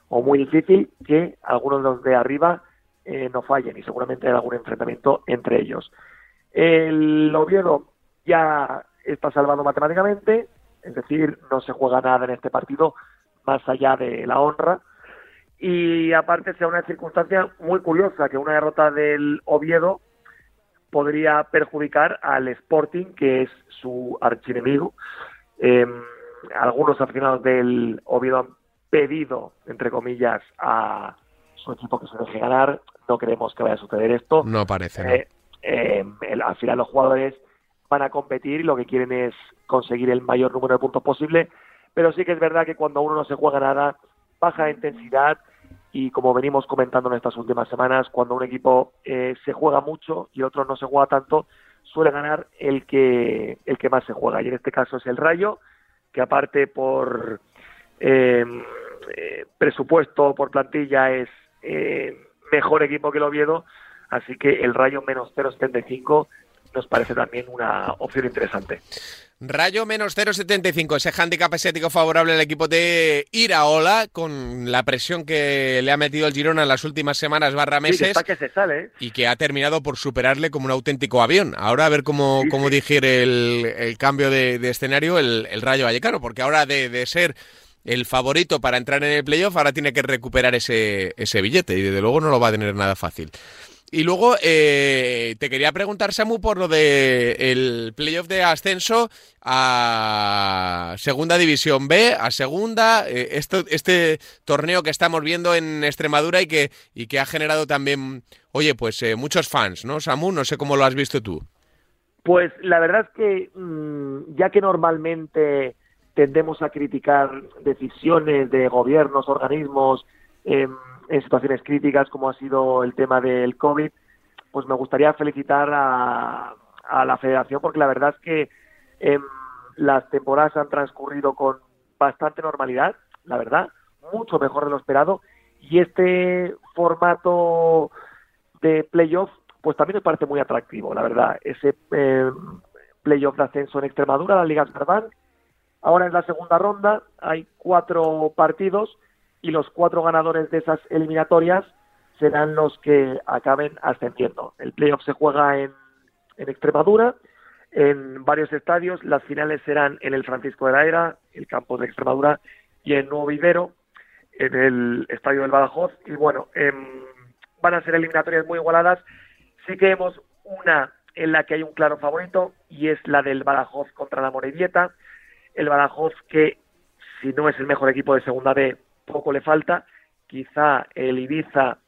[0.08, 2.62] o muy difícil que algunos de los de arriba
[3.04, 5.90] eh, no fallen y seguramente hay algún enfrentamiento entre ellos.
[6.54, 7.88] El Oviedo
[8.24, 10.48] ya está salvado matemáticamente,
[10.82, 12.94] es decir, no se juega nada en este partido
[13.44, 14.80] más allá de la honra.
[15.58, 20.00] Y aparte sea una circunstancia muy curiosa que una derrota del Oviedo
[20.90, 24.94] podría perjudicar al Sporting, que es su archienemigo.
[25.58, 25.86] Eh,
[26.54, 28.48] algunos aficionados del Oviedo han
[28.90, 31.16] pedido, entre comillas, a
[31.56, 32.80] su equipo que se deje ganar.
[33.08, 34.44] No queremos que vaya a suceder esto.
[34.44, 35.14] No parece.
[35.14, 35.28] Eh,
[35.64, 36.04] eh,
[36.44, 37.34] al final los jugadores
[37.88, 39.34] van a competir y lo que quieren es
[39.66, 41.48] conseguir el mayor número de puntos posible.
[41.94, 43.96] Pero sí que es verdad que cuando uno no se juega nada,
[44.40, 45.38] baja de intensidad
[45.92, 50.28] y como venimos comentando en estas últimas semanas, cuando un equipo eh, se juega mucho
[50.32, 51.46] y otro no se juega tanto,
[51.82, 55.16] suele ganar el que el que más se juega y en este caso es el
[55.16, 55.58] Rayo
[56.12, 57.40] que aparte por
[58.00, 58.44] eh,
[59.16, 61.28] eh, presupuesto, por plantilla, es
[61.62, 62.16] eh,
[62.52, 63.64] mejor equipo que el Oviedo,
[64.14, 66.28] así que el Rayo menos 0,75
[66.74, 68.80] nos parece también una opción interesante.
[69.40, 75.80] Rayo menos 0,75, ese handicap estético favorable al equipo de Iraola, con la presión que
[75.82, 78.16] le ha metido el Girona en las últimas semanas barra meses.
[78.24, 81.54] que se sale, Y que ha terminado por superarle como un auténtico avión.
[81.58, 85.62] Ahora a ver cómo, sí, cómo digiere el, el, cambio de, de escenario el, el,
[85.62, 87.34] Rayo Vallecano, porque ahora de, de, ser
[87.84, 91.82] el favorito para entrar en el playoff, ahora tiene que recuperar ese, ese billete y
[91.82, 93.30] desde luego no lo va a tener nada fácil.
[93.94, 99.08] Y luego eh, te quería preguntar, Samu, por lo del el playoff de ascenso
[99.40, 106.48] a Segunda División B, a Segunda, eh, este torneo que estamos viendo en Extremadura y
[106.48, 110.32] que, y que ha generado también, oye, pues eh, muchos fans, ¿no, Samu?
[110.32, 111.42] No sé cómo lo has visto tú.
[112.24, 115.76] Pues la verdad es que mmm, ya que normalmente
[116.14, 117.30] tendemos a criticar
[117.62, 120.04] decisiones de gobiernos, organismos,
[120.44, 120.66] eh,
[121.08, 123.90] en situaciones críticas como ha sido el tema del COVID,
[124.52, 126.54] pues me gustaría felicitar a,
[126.88, 128.50] a la federación porque la verdad es que
[129.00, 129.18] eh,
[129.76, 131.58] las temporadas han transcurrido con
[131.98, 133.68] bastante normalidad, la verdad,
[134.12, 135.20] mucho mejor de lo esperado
[135.60, 137.90] y este formato
[138.60, 142.30] de playoff pues también me parece muy atractivo, la verdad, ese eh,
[143.02, 145.06] playoff de ascenso en Extremadura, la Liga Sperbank,
[145.80, 148.98] ahora en la segunda ronda hay cuatro partidos
[149.44, 151.66] y los cuatro ganadores de esas eliminatorias
[152.18, 154.54] serán los que acaben ascendiendo.
[154.58, 155.70] El playoff se juega en,
[156.38, 157.14] Extremadura,
[157.70, 159.04] en varios estadios.
[159.04, 162.40] Las finales serán en el Francisco de la Era, el campo de Extremadura,
[162.84, 163.72] y en Nuevo Vivero,
[164.32, 165.92] en el estadio del Badajoz.
[166.06, 166.72] Y bueno, eh,
[167.60, 168.98] van a ser eliminatorias muy igualadas.
[169.66, 173.44] Sí que vemos una en la que hay un claro favorito, y es la del
[173.44, 174.94] Badajoz contra la Morevieta.
[175.54, 176.56] El Badajoz que,
[177.20, 179.86] si no es el mejor equipo de segunda B, poco le falta.
[180.26, 181.78] Quizá el Ibiza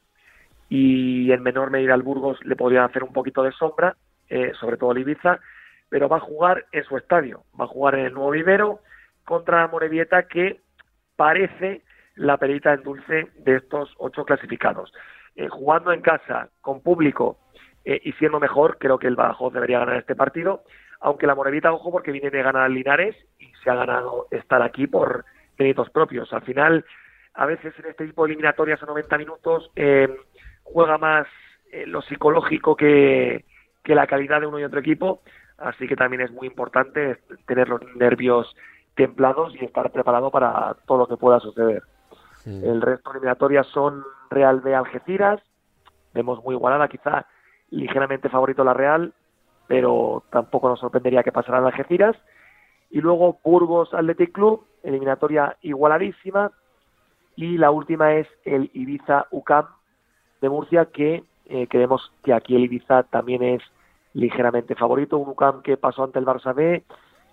[0.69, 3.95] y en menor medida el Burgos le podrían hacer un poquito de sombra,
[4.29, 5.39] eh, sobre todo el Ibiza,
[5.89, 8.79] pero va a jugar en su estadio, va a jugar en el Nuevo Vivero
[9.23, 10.61] contra la Morevieta que
[11.15, 11.83] parece
[12.15, 14.91] la perita en dulce de estos ocho clasificados.
[15.35, 17.37] Eh, jugando en casa, con público
[17.85, 20.63] eh, y siendo mejor, creo que el Badajoz debería ganar este partido,
[20.99, 24.87] aunque la Morevieta, ojo, porque viene de ganar Linares y se ha ganado estar aquí
[24.87, 25.25] por
[25.59, 26.33] méritos propios.
[26.33, 26.85] Al final,
[27.37, 30.09] a veces en este tipo de eliminatorias a 90 minutos eh,
[30.63, 31.27] juega más
[31.71, 33.45] eh, lo psicológico que,
[33.83, 35.21] que la calidad de uno y otro equipo,
[35.57, 38.55] así que también es muy importante tener los nervios
[38.95, 41.83] templados y estar preparado para todo lo que pueda suceder.
[42.45, 45.41] El resto de eliminatorias son Real B Algeciras,
[46.13, 47.27] vemos muy igualada, quizá
[47.69, 49.13] ligeramente favorito la Real,
[49.67, 52.15] pero tampoco nos sorprendería que pasara en Algeciras.
[52.89, 56.51] Y luego Burgos Athletic Club, eliminatoria igualadísima.
[57.37, 59.67] Y la última es el Ibiza UCAM
[60.41, 63.61] de Murcia, que eh, creemos que aquí el Ibiza también es
[64.13, 65.19] ligeramente favorito.
[65.19, 66.83] Un UCAM que pasó ante el Barça B,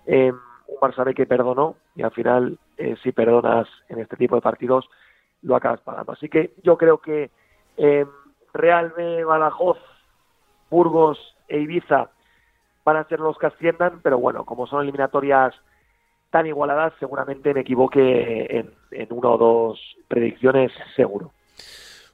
[0.05, 4.35] eh, un Barça B que perdonó, y al final, eh, si perdonas en este tipo
[4.35, 4.87] de partidos,
[5.41, 6.11] lo acabas pagando.
[6.11, 7.31] Así que yo creo que
[7.77, 8.05] eh,
[8.53, 9.79] Real B, Badajoz,
[10.69, 12.11] Burgos e Ibiza
[12.83, 15.55] van a ser los que asciendan, pero bueno, como son eliminatorias
[16.31, 21.31] tan igualadas, seguramente me equivoque en, en una o dos predicciones, seguro.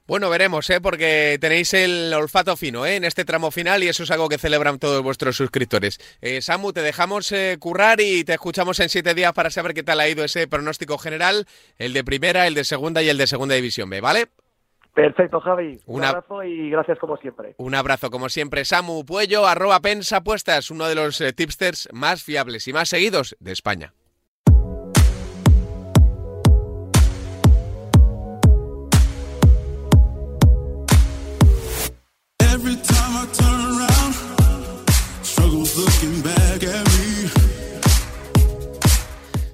[0.07, 0.81] Bueno, veremos, ¿eh?
[0.81, 2.97] porque tenéis el olfato fino ¿eh?
[2.97, 5.99] en este tramo final y eso es algo que celebran todos vuestros suscriptores.
[6.21, 9.83] Eh, Samu, te dejamos eh, currar y te escuchamos en siete días para saber qué
[9.83, 11.45] tal ha ido ese pronóstico general,
[11.77, 14.27] el de primera, el de segunda y el de segunda división B, ¿vale?
[14.93, 15.79] Perfecto, Javi.
[15.85, 17.55] Un Una- abrazo y gracias como siempre.
[17.57, 22.67] Un abrazo, como siempre, Samu Puello, arroba pensapuestas, uno de los eh, tipsters más fiables
[22.67, 23.93] y más seguidos de España.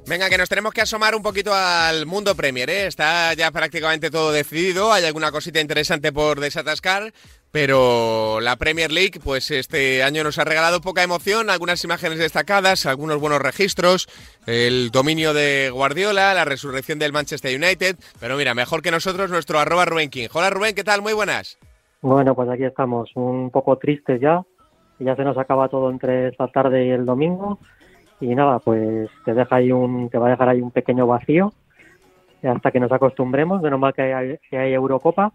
[0.10, 2.88] Venga, que nos tenemos que asomar un poquito al mundo Premier, ¿eh?
[2.88, 7.12] Está ya prácticamente todo decidido, hay alguna cosita interesante por desatascar,
[7.52, 12.86] pero la Premier League, pues este año nos ha regalado poca emoción, algunas imágenes destacadas,
[12.86, 14.08] algunos buenos registros,
[14.46, 19.60] el dominio de Guardiola, la resurrección del Manchester United, pero mira, mejor que nosotros nuestro
[19.60, 20.30] arroba Rubén King.
[20.32, 21.02] Hola Rubén, ¿qué tal?
[21.02, 21.58] Muy buenas.
[22.00, 24.42] Bueno, pues aquí estamos, un poco tristes ya.
[25.00, 27.60] Ya se nos acaba todo entre esta tarde y el domingo.
[28.20, 31.54] Y nada, pues te deja ahí un, te va a dejar ahí un pequeño vacío
[32.44, 33.62] hasta que nos acostumbremos.
[33.62, 35.34] Menos mal que hay, que hay Eurocopa.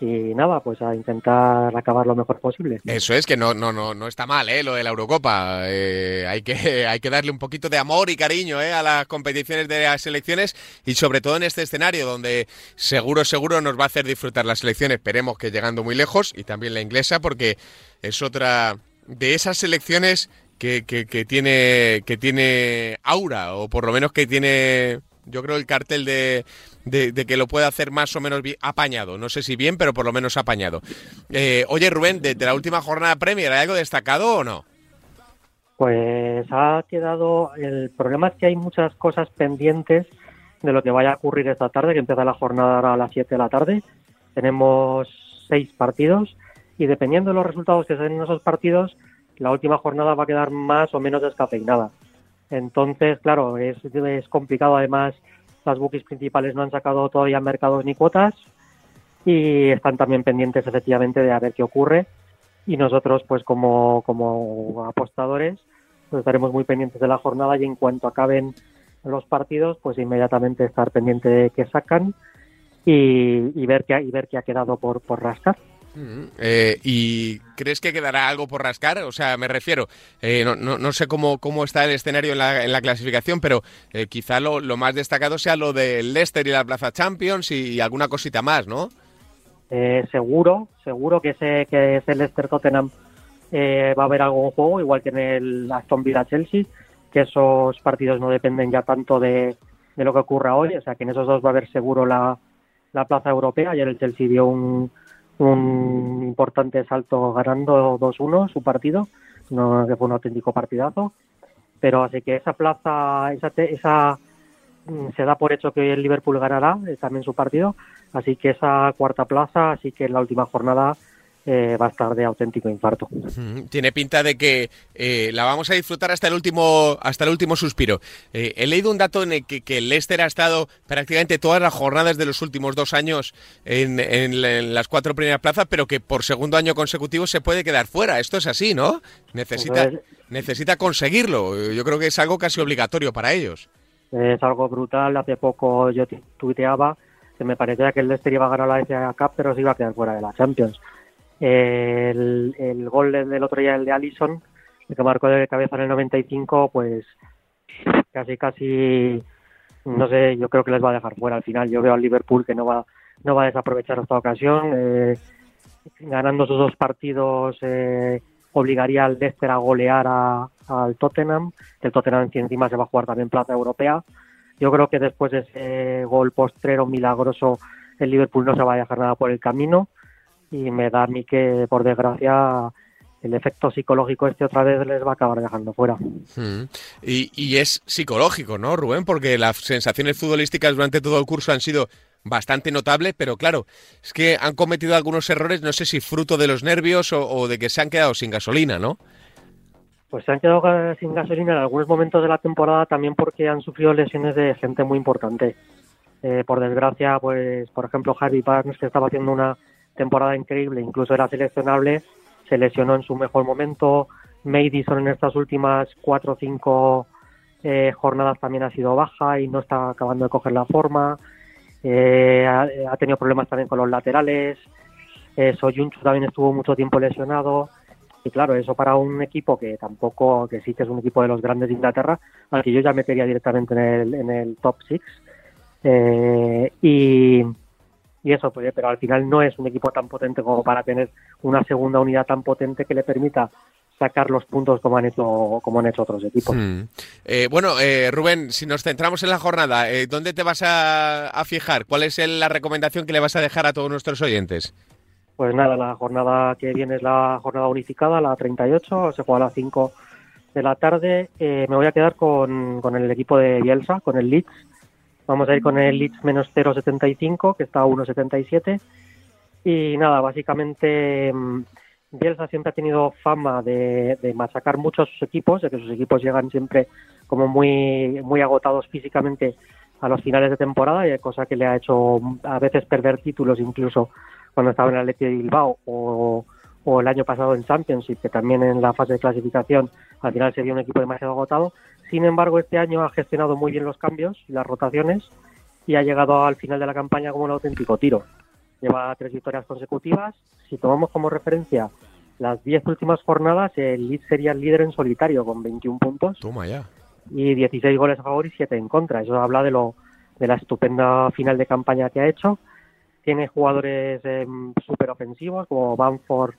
[0.00, 2.80] Y nada, pues a intentar acabar lo mejor posible.
[2.86, 4.64] Eso es, que no, no, no, no está mal, ¿eh?
[4.64, 5.60] Lo de la Eurocopa.
[5.66, 8.72] Eh, hay, que, hay que darle un poquito de amor y cariño ¿eh?
[8.72, 13.60] a las competiciones de las selecciones y sobre todo en este escenario donde seguro, seguro
[13.60, 14.90] nos va a hacer disfrutar la selección.
[14.90, 17.56] Esperemos que llegando muy lejos y también la inglesa porque
[18.02, 20.30] es otra de esas selecciones
[20.62, 25.56] que, que, que tiene, que tiene aura o por lo menos que tiene, yo creo,
[25.56, 26.44] el cartel de,
[26.84, 29.18] de, que lo puede hacer más o menos apañado.
[29.18, 30.80] No sé si bien, pero por lo menos apañado.
[31.30, 34.64] Eh, oye, Rubén, de, la última jornada Premier, ¿hay algo destacado o no?
[35.78, 37.50] Pues ha quedado.
[37.56, 40.06] El problema es que hay muchas cosas pendientes
[40.62, 43.34] de lo que vaya a ocurrir esta tarde, que empieza la jornada a las 7
[43.34, 43.82] de la tarde.
[44.32, 45.08] Tenemos
[45.48, 46.36] seis partidos
[46.78, 48.96] y dependiendo de los resultados que se den en esos partidos,
[49.42, 51.90] la última jornada va a quedar más o menos descafeinada.
[52.48, 53.76] Entonces, claro, es,
[54.28, 54.76] complicado.
[54.76, 55.14] Además,
[55.64, 58.34] las bookies principales no han sacado todavía mercados ni cuotas
[59.24, 62.06] y están también pendientes efectivamente de a ver qué ocurre
[62.66, 65.60] y nosotros pues como, como apostadores
[66.10, 68.52] pues estaremos muy pendientes de la jornada y en cuanto acaben
[69.04, 72.14] los partidos pues inmediatamente estar pendiente de qué sacan
[72.84, 75.56] y, y ver qué y ver qué ha quedado por rascar.
[76.38, 78.98] Eh, ¿Y crees que quedará algo por rascar?
[78.98, 79.88] O sea, me refiero,
[80.22, 83.62] eh, no, no, sé cómo, cómo está el escenario en la, en la clasificación, pero
[83.92, 88.08] eh, quizá lo, más destacado sea lo del Leicester y la Plaza Champions y, alguna
[88.08, 88.88] cosita más, ¿no?
[89.70, 92.90] Eh, seguro, seguro que ese, que ese Leicester Tottenham
[93.52, 96.64] va a haber algo en juego, igual que en el Aston Villa Chelsea,
[97.12, 99.56] que esos partidos no dependen ya tanto de,
[99.94, 102.06] de lo que ocurra hoy, o sea que en esos dos va a haber seguro
[102.06, 102.38] la,
[102.92, 103.70] la plaza europea.
[103.70, 104.90] Ayer el Chelsea dio un,
[105.50, 109.08] un importante salto ganando 2-1 su partido,
[109.50, 111.12] no, que fue un auténtico partidazo.
[111.80, 114.18] Pero así que esa plaza, esa, esa
[114.86, 117.74] mm, se da por hecho que el Liverpool ganará eh, también su partido,
[118.12, 120.96] así que esa cuarta plaza, así que en la última jornada
[121.44, 123.08] eh, va a estar de auténtico infarto.
[123.68, 127.56] Tiene pinta de que eh, la vamos a disfrutar hasta el último, hasta el último
[127.56, 128.00] suspiro.
[128.32, 131.60] Eh, he leído un dato en el que, que el Leicester ha estado prácticamente todas
[131.60, 135.66] las jornadas de los últimos dos años en, en la- en las cuatro primeras plazas,
[135.68, 138.20] pero que por segundo año consecutivo se puede quedar fuera.
[138.20, 139.02] Esto es así, ¿no?
[139.32, 139.90] Necesita,
[140.28, 141.72] necesita conseguirlo.
[141.72, 143.68] Yo creo que es algo casi obligatorio para ellos.
[144.12, 145.16] Es algo brutal.
[145.16, 146.96] Hace poco yo tu- tuiteaba
[147.36, 149.72] que me parecía que el Leicester iba a ganar la FA Cup, pero se iba
[149.72, 150.78] a quedar fuera de la Champions.
[151.44, 154.40] El, el gol del otro día, el de Allison,
[154.88, 157.04] el que marcó de cabeza en el 95, pues
[158.12, 159.22] casi casi
[159.84, 161.68] no sé, yo creo que les va a dejar fuera al final.
[161.68, 162.84] Yo veo al Liverpool que no va,
[163.24, 164.70] no va a desaprovechar esta ocasión.
[164.74, 165.16] Eh,
[165.98, 171.50] ganando sus dos partidos eh, obligaría al Leicester a golear a- al Tottenham.
[171.80, 174.04] El Tottenham que encima se va a jugar también plaza europea.
[174.60, 177.58] Yo creo que después de ese gol postrero milagroso,
[177.98, 179.88] el Liverpool no se va a dejar nada por el camino.
[180.52, 182.70] Y me da a mí que, por desgracia,
[183.22, 185.94] el efecto psicológico este otra vez les va a acabar dejando fuera.
[185.94, 186.68] Mm.
[187.02, 189.04] Y, y es psicológico, ¿no, Rubén?
[189.04, 191.88] Porque las sensaciones futbolísticas durante todo el curso han sido
[192.24, 193.66] bastante notables, pero claro,
[194.02, 197.48] es que han cometido algunos errores, no sé si fruto de los nervios o, o
[197.48, 198.98] de que se han quedado sin gasolina, ¿no?
[200.08, 203.48] Pues se han quedado ga- sin gasolina en algunos momentos de la temporada también porque
[203.48, 205.56] han sufrido lesiones de gente muy importante.
[206.22, 209.56] Eh, por desgracia, pues por ejemplo Harvey Barnes, que estaba haciendo una
[209.96, 212.02] temporada increíble, incluso era seleccionable,
[212.48, 214.08] se lesionó en su mejor momento.
[214.44, 217.06] Madison en estas últimas cuatro o cinco
[217.62, 221.18] eh, jornadas también ha sido baja y no está acabando de coger la forma.
[221.82, 224.58] Eh, ha, tenido problemas también con los laterales.
[225.36, 225.56] Eh,
[226.02, 227.68] también estuvo mucho tiempo lesionado.
[228.24, 231.28] Y claro, eso para un equipo que tampoco, que sí que es un equipo de
[231.28, 234.76] los grandes de Inglaterra, al que yo ya metería directamente en el, en el top
[234.86, 235.04] six.
[235.82, 237.42] Eh, y,
[238.24, 241.10] y eso, pues, pero al final no es un equipo tan potente como para tener
[241.42, 243.50] una segunda unidad tan potente que le permita
[243.98, 246.56] sacar los puntos como han hecho, como han hecho otros equipos.
[246.56, 246.80] Mm.
[247.24, 251.28] Eh, bueno, eh, Rubén, si nos centramos en la jornada, eh, ¿dónde te vas a,
[251.28, 251.84] a fijar?
[251.86, 254.74] ¿Cuál es el- la recomendación que le vas a dejar a todos nuestros oyentes?
[255.36, 259.46] Pues nada, la jornada que viene es la jornada unificada, la 38, se juega a
[259.46, 259.92] las 5
[260.54, 261.30] de la tarde.
[261.38, 264.50] Eh, me voy a quedar con, con el equipo de Bielsa, con el Leeds.
[265.26, 268.80] Vamos a ir con el Leeds menos 0,75, que está a 1,77.
[269.64, 271.62] Y nada, básicamente mm,
[272.12, 276.50] Bielsa siempre ha tenido fama de, de machacar muchos equipos, de que sus equipos llegan
[276.50, 276.88] siempre
[277.26, 279.54] como muy, muy agotados físicamente
[280.00, 283.22] a los finales de temporada, y cosa que le ha hecho mm, a veces perder
[283.22, 284.10] títulos incluso
[284.52, 286.44] cuando estaba en el Athletic de Bilbao o,
[286.84, 289.88] o el año pasado en Championship, que también en la fase de clasificación
[290.20, 291.72] al final se vio un equipo demasiado agotado.
[292.12, 295.24] Sin embargo, este año ha gestionado muy bien los cambios y las rotaciones
[295.86, 298.24] y ha llegado al final de la campaña como un auténtico tiro.
[298.82, 300.34] Lleva tres victorias consecutivas.
[300.68, 301.88] Si tomamos como referencia
[302.38, 306.66] las diez últimas jornadas, el Leeds sería el líder en solitario con 21 puntos Toma
[306.66, 306.84] ya.
[307.30, 309.22] y 16 goles a favor y 7 en contra.
[309.22, 309.94] Eso habla de lo
[310.38, 312.58] de la estupenda final de campaña que ha hecho.
[313.24, 314.20] Tiene jugadores
[314.84, 316.56] súper ofensivos como Banford,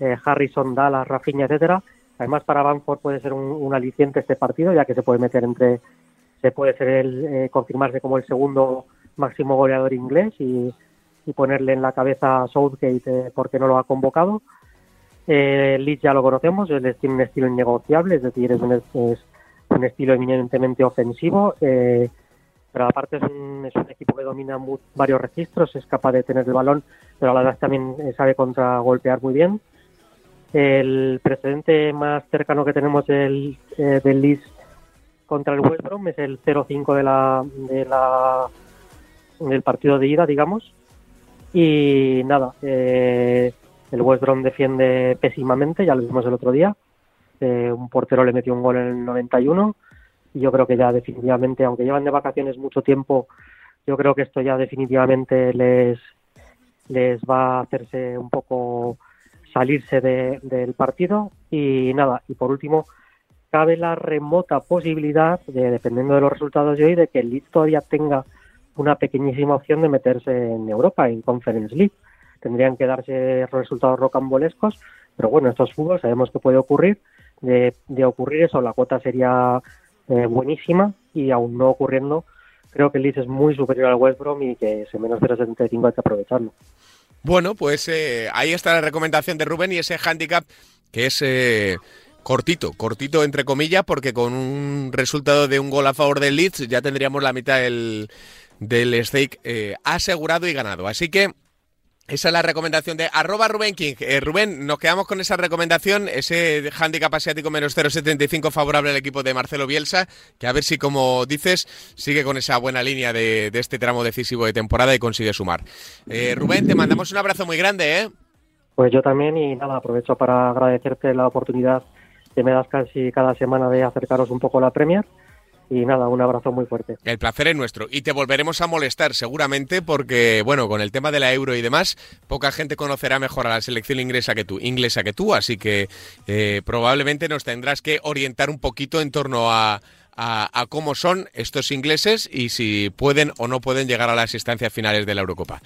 [0.00, 1.84] eh, Harrison, Dallas, Rafinha, etcétera.
[2.18, 5.80] Además, para Banford puede ser un, aliciente este partido, ya que se puede meter entre,
[6.42, 10.74] se puede ser el, eh, confirmarse como el segundo máximo goleador inglés y,
[11.36, 14.40] ponerle en la cabeza a Southgate eh, porque no lo ha convocado.
[15.26, 19.18] Eh, Leeds ya lo conocemos, él tiene un estilo innegociable, es decir, es un, es
[19.68, 22.08] un estilo eminentemente ofensivo, eh,
[22.72, 24.58] pero aparte es un, es un equipo que domina
[24.94, 26.82] varios registros, es capaz de tener el balón,
[27.18, 29.60] pero a la vez también eh, sabe contragolpear muy bien.
[30.52, 34.50] El precedente más cercano que tenemos del, eh, del Leeds
[35.26, 38.46] contra el West Brom es el 0-5 de la, de la,
[39.40, 40.72] del partido de ida, digamos.
[41.52, 43.52] Y nada, eh,
[43.92, 46.74] el West Brom defiende pésimamente, ya lo vimos el otro día.
[47.40, 49.76] Eh, un portero le metió un gol en el 91
[50.34, 53.28] y yo creo que ya definitivamente, aunque llevan de vacaciones mucho tiempo,
[53.86, 55.98] yo creo que esto ya definitivamente les,
[56.88, 58.98] les va a hacerse un poco
[59.58, 62.86] salirse de- del partido y nada, y por último,
[63.50, 67.50] cabe la remota posibilidad, de, dependiendo de los resultados de hoy, de que el Leeds
[67.50, 68.24] todavía tenga
[68.76, 71.94] una pequeñísima opción de meterse en Europa, en Conference League.
[72.40, 74.78] Tendrían que darse resultados rocambolescos,
[75.16, 76.98] pero bueno, esto es fútbol, sabemos que puede ocurrir.
[77.40, 79.60] De, de ocurrir eso, la cuota sería
[80.08, 82.24] eh, buenísima y aún no ocurriendo,
[82.70, 85.86] creo que el Leeds es muy superior al West Brom y que ese menos 0,75
[85.86, 86.52] hay que aprovecharlo.
[87.22, 90.44] Bueno, pues eh, ahí está la recomendación de Rubén y ese handicap
[90.92, 91.76] que es eh,
[92.22, 96.68] cortito, cortito entre comillas, porque con un resultado de un gol a favor del Leeds
[96.68, 98.10] ya tendríamos la mitad del,
[98.60, 100.86] del stake eh, asegurado y ganado.
[100.86, 101.32] Así que
[102.08, 103.94] esa es la recomendación de arroba Rubén King.
[104.00, 109.22] Eh, Rubén, nos quedamos con esa recomendación, ese handicap asiático menos 0,75 favorable al equipo
[109.22, 113.50] de Marcelo Bielsa, que a ver si, como dices, sigue con esa buena línea de,
[113.52, 115.60] este tramo decisivo de temporada y consigue sumar.
[116.08, 118.08] Eh, Rubén, te mandamos un abrazo muy grande, ¿eh?
[118.74, 121.82] Pues yo también y nada, aprovecho para agradecerte la oportunidad
[122.34, 125.04] que me das casi cada semana de acercaros un poco a la Premier
[125.70, 126.96] y nada, un abrazo muy fuerte.
[127.04, 131.10] El placer es nuestro y te volveremos a molestar seguramente porque, bueno, con el tema
[131.10, 131.96] de la euro y demás,
[132.26, 135.88] poca gente conocerá mejor a la selección inglesa que tú, inglesa que tú, así que
[136.26, 139.80] eh, probablemente nos tendrás que orientar un poquito en torno a,
[140.16, 144.34] a, a cómo son estos ingleses y si pueden o no pueden llegar a las
[144.34, 145.60] instancias finales de la Eurocopa.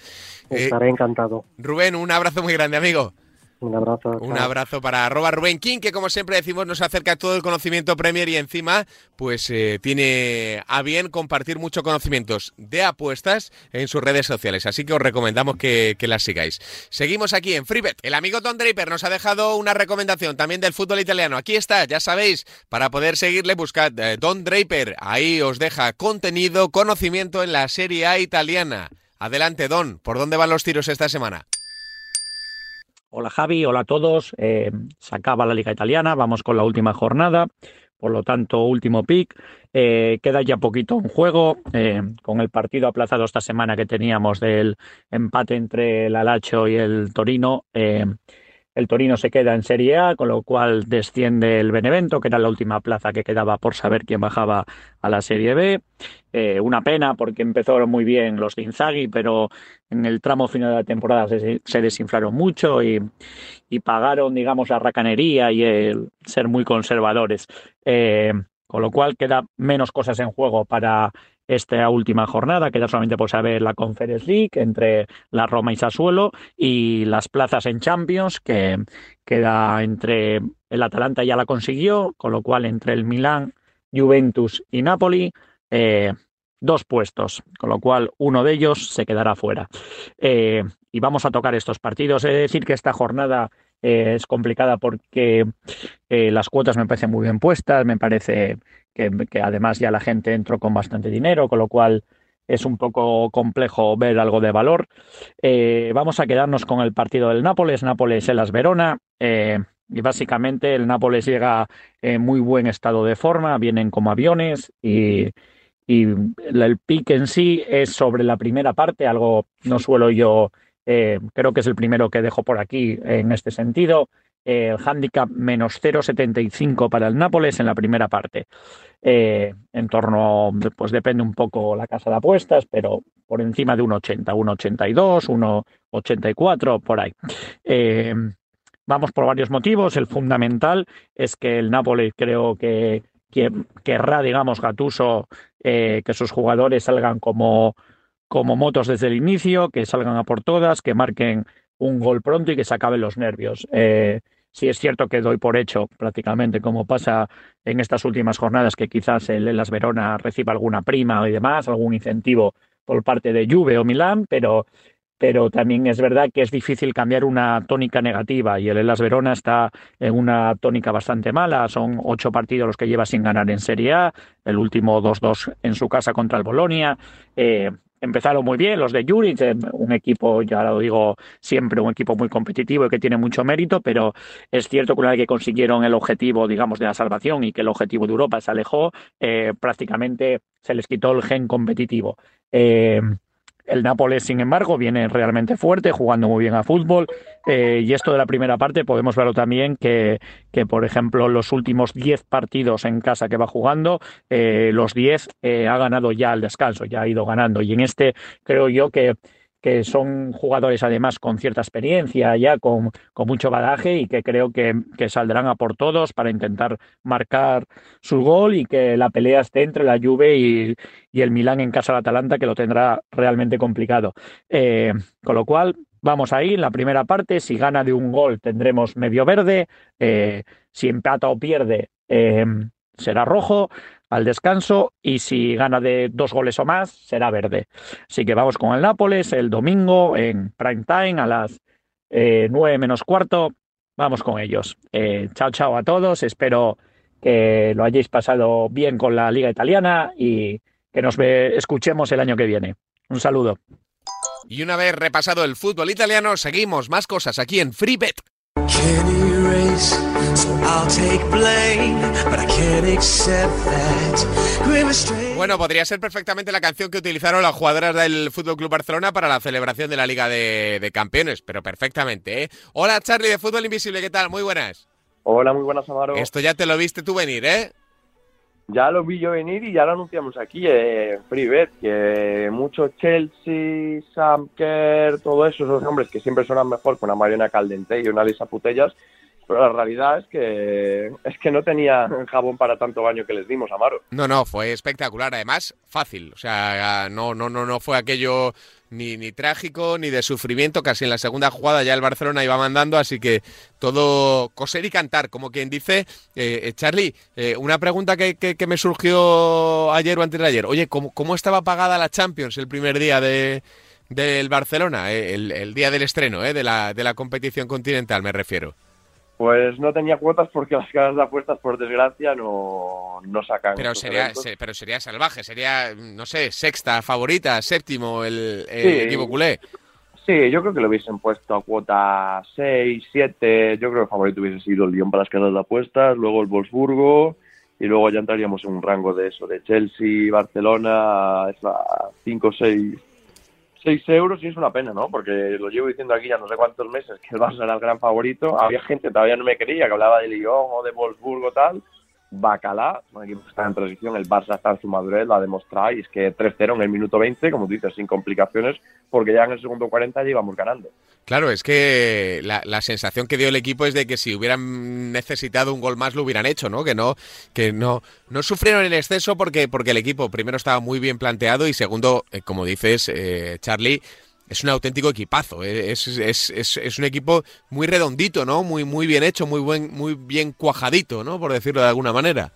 [0.51, 1.45] Eh, Estaré encantado.
[1.59, 3.15] Rubén, un abrazo muy grande, amigo.
[3.63, 4.11] Un abrazo.
[4.21, 4.45] Un chao.
[4.45, 8.29] abrazo para arroba Rubén King, que como siempre decimos nos acerca todo el conocimiento Premier
[8.29, 14.27] y encima pues eh, tiene a bien compartir muchos conocimientos de apuestas en sus redes
[14.27, 14.67] sociales.
[14.67, 16.59] Así que os recomendamos que, que las sigáis.
[16.91, 17.99] Seguimos aquí en FreeBet.
[18.03, 21.37] El amigo Don Draper nos ha dejado una recomendación también del fútbol italiano.
[21.37, 24.97] Aquí está, ya sabéis, para poder seguirle buscad eh, Don Draper.
[24.99, 28.91] Ahí os deja contenido, conocimiento en la Serie A italiana.
[29.21, 30.01] Adelante, Don.
[30.01, 31.47] ¿Por dónde van los tiros esta semana?
[33.15, 34.35] Hola Javi, hola a todos.
[34.39, 37.47] Eh, se acaba la Liga Italiana, vamos con la última jornada,
[37.99, 39.39] por lo tanto, último pick.
[39.75, 44.41] Eh, queda ya poquito en juego, eh, con el partido aplazado esta semana que teníamos
[44.41, 44.77] del
[45.11, 47.67] empate entre el Alacho y el Torino.
[48.75, 52.39] El Torino se queda en Serie A, con lo cual desciende el Benevento, que era
[52.39, 54.65] la última plaza que quedaba por saber quién bajaba
[55.01, 55.81] a la Serie B.
[56.33, 59.51] Eh, una pena porque empezaron muy bien los de pero
[59.91, 63.03] en el tramo final de la temporada se, desinflaron mucho y,
[63.69, 67.47] y pagaron, digamos, la racanería y el ser muy conservadores.
[67.85, 68.33] Eh,
[68.67, 71.13] con lo cual queda menos cosas en juego para
[71.55, 76.33] esta última jornada, queda solamente por saber la Conference League entre la Roma y Sassuolo
[76.57, 78.79] y las plazas en Champions, que
[79.25, 80.41] queda entre
[80.71, 83.55] el Atalanta ya la consiguió, con lo cual entre el Milán,
[83.93, 85.33] Juventus y Napoli,
[85.71, 86.15] eh,
[86.61, 89.69] dos puestos, con lo cual uno de ellos se quedará fuera.
[90.19, 92.25] Eh, y vamos a tocar estos partidos.
[92.25, 93.51] He de decir que esta jornada
[93.83, 95.45] eh, es complicada porque
[96.09, 98.59] las cuotas me parecen muy bien puestas, me parece
[98.95, 99.11] que,
[99.43, 102.05] además ya la gente entró con bastante dinero, con lo cual
[102.49, 104.89] es un poco complejo ver algo de valor.
[105.41, 108.99] Eh, vamos a quedarnos con el partido del Nápoles, Nápoles-Elas Verona.
[109.21, 109.59] eh,
[109.95, 111.67] y básicamente el Nápoles llega
[112.01, 115.29] en muy buen estado de forma, vienen como aviones y,
[115.87, 120.51] el pick en sí es sobre la primera parte, algo no suelo yo,
[120.87, 124.09] eh, creo que es el primero que dejo por aquí en este sentido.
[124.45, 128.47] El handicap menos 0,75 para el Nápoles en la primera parte.
[129.01, 133.83] Eh, en torno, pues depende un poco la casa de apuestas, pero por encima de
[133.83, 135.29] 1,80, 1,82,
[135.93, 137.13] 1,84, por ahí.
[137.65, 138.15] Eh,
[138.87, 139.97] vamos por varios motivos.
[139.97, 143.51] El fundamental es que el Nápoles creo que, que
[143.83, 145.29] querrá, digamos, Gatuso,
[145.65, 147.75] eh, que sus jugadores salgan como,
[148.29, 151.47] como motos desde el inicio, que salgan a por todas, que marquen
[151.83, 153.67] un gol pronto y que se acaben los nervios.
[153.73, 154.21] Eh,
[154.53, 157.29] sí es cierto que doy por hecho prácticamente, como pasa
[157.65, 161.95] en estas últimas jornadas, que quizás el Elas Verona reciba alguna prima y demás, algún
[161.95, 162.55] incentivo
[162.85, 164.67] por parte de Juve o Milán, pero,
[165.19, 169.33] pero también es verdad que es difícil cambiar una tónica negativa y el Elas Verona
[169.33, 171.69] está en una tónica bastante mala.
[171.69, 174.15] Son ocho partidos los que lleva sin ganar en Serie A,
[174.45, 176.97] el último 2-2 en su casa contra el Bolonia.
[177.35, 177.71] Eh,
[178.03, 182.17] empezaron muy bien los de Juric, eh, un equipo, ya lo digo siempre, un equipo
[182.17, 184.13] muy competitivo y que tiene mucho mérito, pero
[184.51, 187.63] es cierto que una vez que consiguieron el objetivo, digamos, de la salvación y que
[187.63, 188.91] el objetivo de Europa se alejó,
[189.21, 192.17] eh, prácticamente se les quitó el gen competitivo.
[192.51, 193.01] Eh,
[193.67, 197.07] el Nápoles, sin embargo, viene realmente fuerte, jugando muy bien a fútbol.
[197.47, 200.21] eh, y esto de la primera parte podemos verlo también que,
[200.53, 204.01] que por ejemplo, los últimos 10 partidos en casa que va jugando,
[204.31, 207.63] eh, los 10 eh, ha ganado ya al descanso, ya ha ido ganando.
[207.63, 209.15] Y en este creo yo que,
[209.63, 214.51] que son jugadores además con cierta experiencia, ya con, con mucho badaje y que creo
[214.51, 217.65] que, que saldrán a por todos para intentar marcar
[218.01, 220.75] su gol y que la pelea esté entre la Juve y,
[221.13, 224.15] y el Milán en casa del Atalanta, que lo tendrá realmente complicado.
[224.49, 224.93] Eh,
[225.25, 228.97] con lo cual, vamos ahí, en la primera parte, si gana de un gol tendremos
[228.97, 230.43] medio verde, eh,
[230.73, 232.45] si empata o pierde eh,
[232.99, 233.71] será rojo
[234.13, 237.67] al descanso y si gana de dos goles o más será verde.
[238.09, 241.61] Así que vamos con el Nápoles el domingo en prime time a las
[242.11, 243.53] eh, 9 menos cuarto.
[243.97, 244.77] Vamos con ellos.
[244.93, 246.23] Eh, chao, chao a todos.
[246.23, 246.77] Espero
[247.21, 250.61] que lo hayáis pasado bien con la Liga Italiana y
[250.93, 252.75] que nos ve- escuchemos el año que viene.
[253.09, 253.59] Un saludo.
[254.49, 258.17] Y una vez repasado el fútbol italiano, seguimos más cosas aquí en FreeBet.
[259.53, 259.91] Can't erase,
[260.35, 262.01] so I'll take blame,
[262.31, 264.65] but I can't accept that.
[264.65, 265.37] Grim restraint.
[265.37, 269.29] Bueno, podría ser perfectamente la canción que utilizaron las jugadoras del Fútbol Club Barcelona para
[269.29, 272.49] la celebración de la Liga de, de Campeones, pero perfectamente, ¿eh?
[272.73, 274.31] Hola, Charlie de Fútbol Invisible, ¿qué tal?
[274.31, 274.89] Muy buenas.
[275.25, 276.17] Hola, muy buenas, Amaro.
[276.17, 277.73] Esto ya te lo viste tú venir, ¿eh?
[278.69, 284.01] Ya lo vi yo venir y ya lo anunciamos aquí en FreeBet, que mucho Chelsea,
[284.15, 288.09] Sam Kerr, todo eso, esos nombres que siempre suenan mejor que una Mariana Caldente y
[288.09, 288.95] una Lisa Putellas,
[289.49, 293.47] Pero la realidad es que es que no tenía jabón para tanto baño que les
[293.49, 294.03] dimos, Amaro.
[294.11, 295.35] No, no, fue espectacular.
[295.35, 296.33] Además, fácil.
[296.35, 298.55] O sea, no, no, no, no fue aquello
[298.91, 300.83] ni, ni trágico ni de sufrimiento.
[300.83, 303.43] Casi en la segunda jugada ya el Barcelona iba mandando, así que
[303.79, 306.07] todo coser y cantar, como quien dice.
[306.37, 310.47] Eh, eh, Charlie, eh, una pregunta que, que- que me surgió ayer o antes de
[310.47, 310.67] ayer.
[310.67, 313.63] Oye, ¿cómo, cómo estaba pagada la Champions el primer día de,
[314.09, 315.13] del Barcelona?
[315.13, 318.75] Eh, el, el día del estreno, eh, de, la, de la competición continental, me refiero.
[319.43, 323.75] Pues no tenía cuotas porque las casas de apuestas, por desgracia, no, no sacan.
[323.75, 329.01] Pero sería, se- pero sería salvaje, sería, no sé, sexta, favorita, séptimo el, el Sí.
[329.01, 329.59] equipo culé.
[330.25, 333.79] Sí, yo creo que lo hubiesen puesto a cuota 6, 7.
[333.79, 336.41] Yo creo que el favorito hubiese sido el Lyon para las casas de apuestas, luego
[336.43, 337.35] el Wolfsburgo
[337.81, 341.75] y luego ya entraríamos en un rango de eso, de Chelsea, Barcelona, es la
[342.23, 342.95] 5, 6,
[343.83, 345.09] 6 euros y es una pena, ¿no?
[345.09, 347.81] Porque lo llevo diciendo aquí ya no sé cuántos meses que el Barça era el
[347.81, 348.61] gran favorito.
[348.61, 351.83] Había gente que todavía no me quería, que hablaba de Lyon o de Wolfsburgo tal.
[352.35, 356.01] Bacalá, un equipo que está en transición, el Barça está en su madurez, demostrado y
[356.01, 358.81] es que 3-0 en el minuto 20, como tú dices, sin complicaciones,
[359.11, 360.89] porque ya en el segundo 40 ya íbamos ganando.
[361.27, 365.13] Claro, es que la, la sensación que dio el equipo es de que si hubieran
[365.13, 366.85] necesitado un gol más lo hubieran hecho, ¿no?
[366.85, 367.17] Que no,
[367.53, 371.69] que no, no sufrieron el exceso porque, porque el equipo primero estaba muy bien planteado
[371.69, 374.01] y segundo, eh, como dices, eh, Charlie,
[374.53, 375.65] es un auténtico equipazo.
[375.65, 378.63] eh, Es, es, es, es un equipo muy redondito, ¿no?
[378.63, 381.39] Muy, muy bien hecho, muy buen, muy bien cuajadito, ¿no?
[381.41, 382.53] Por decirlo de alguna manera.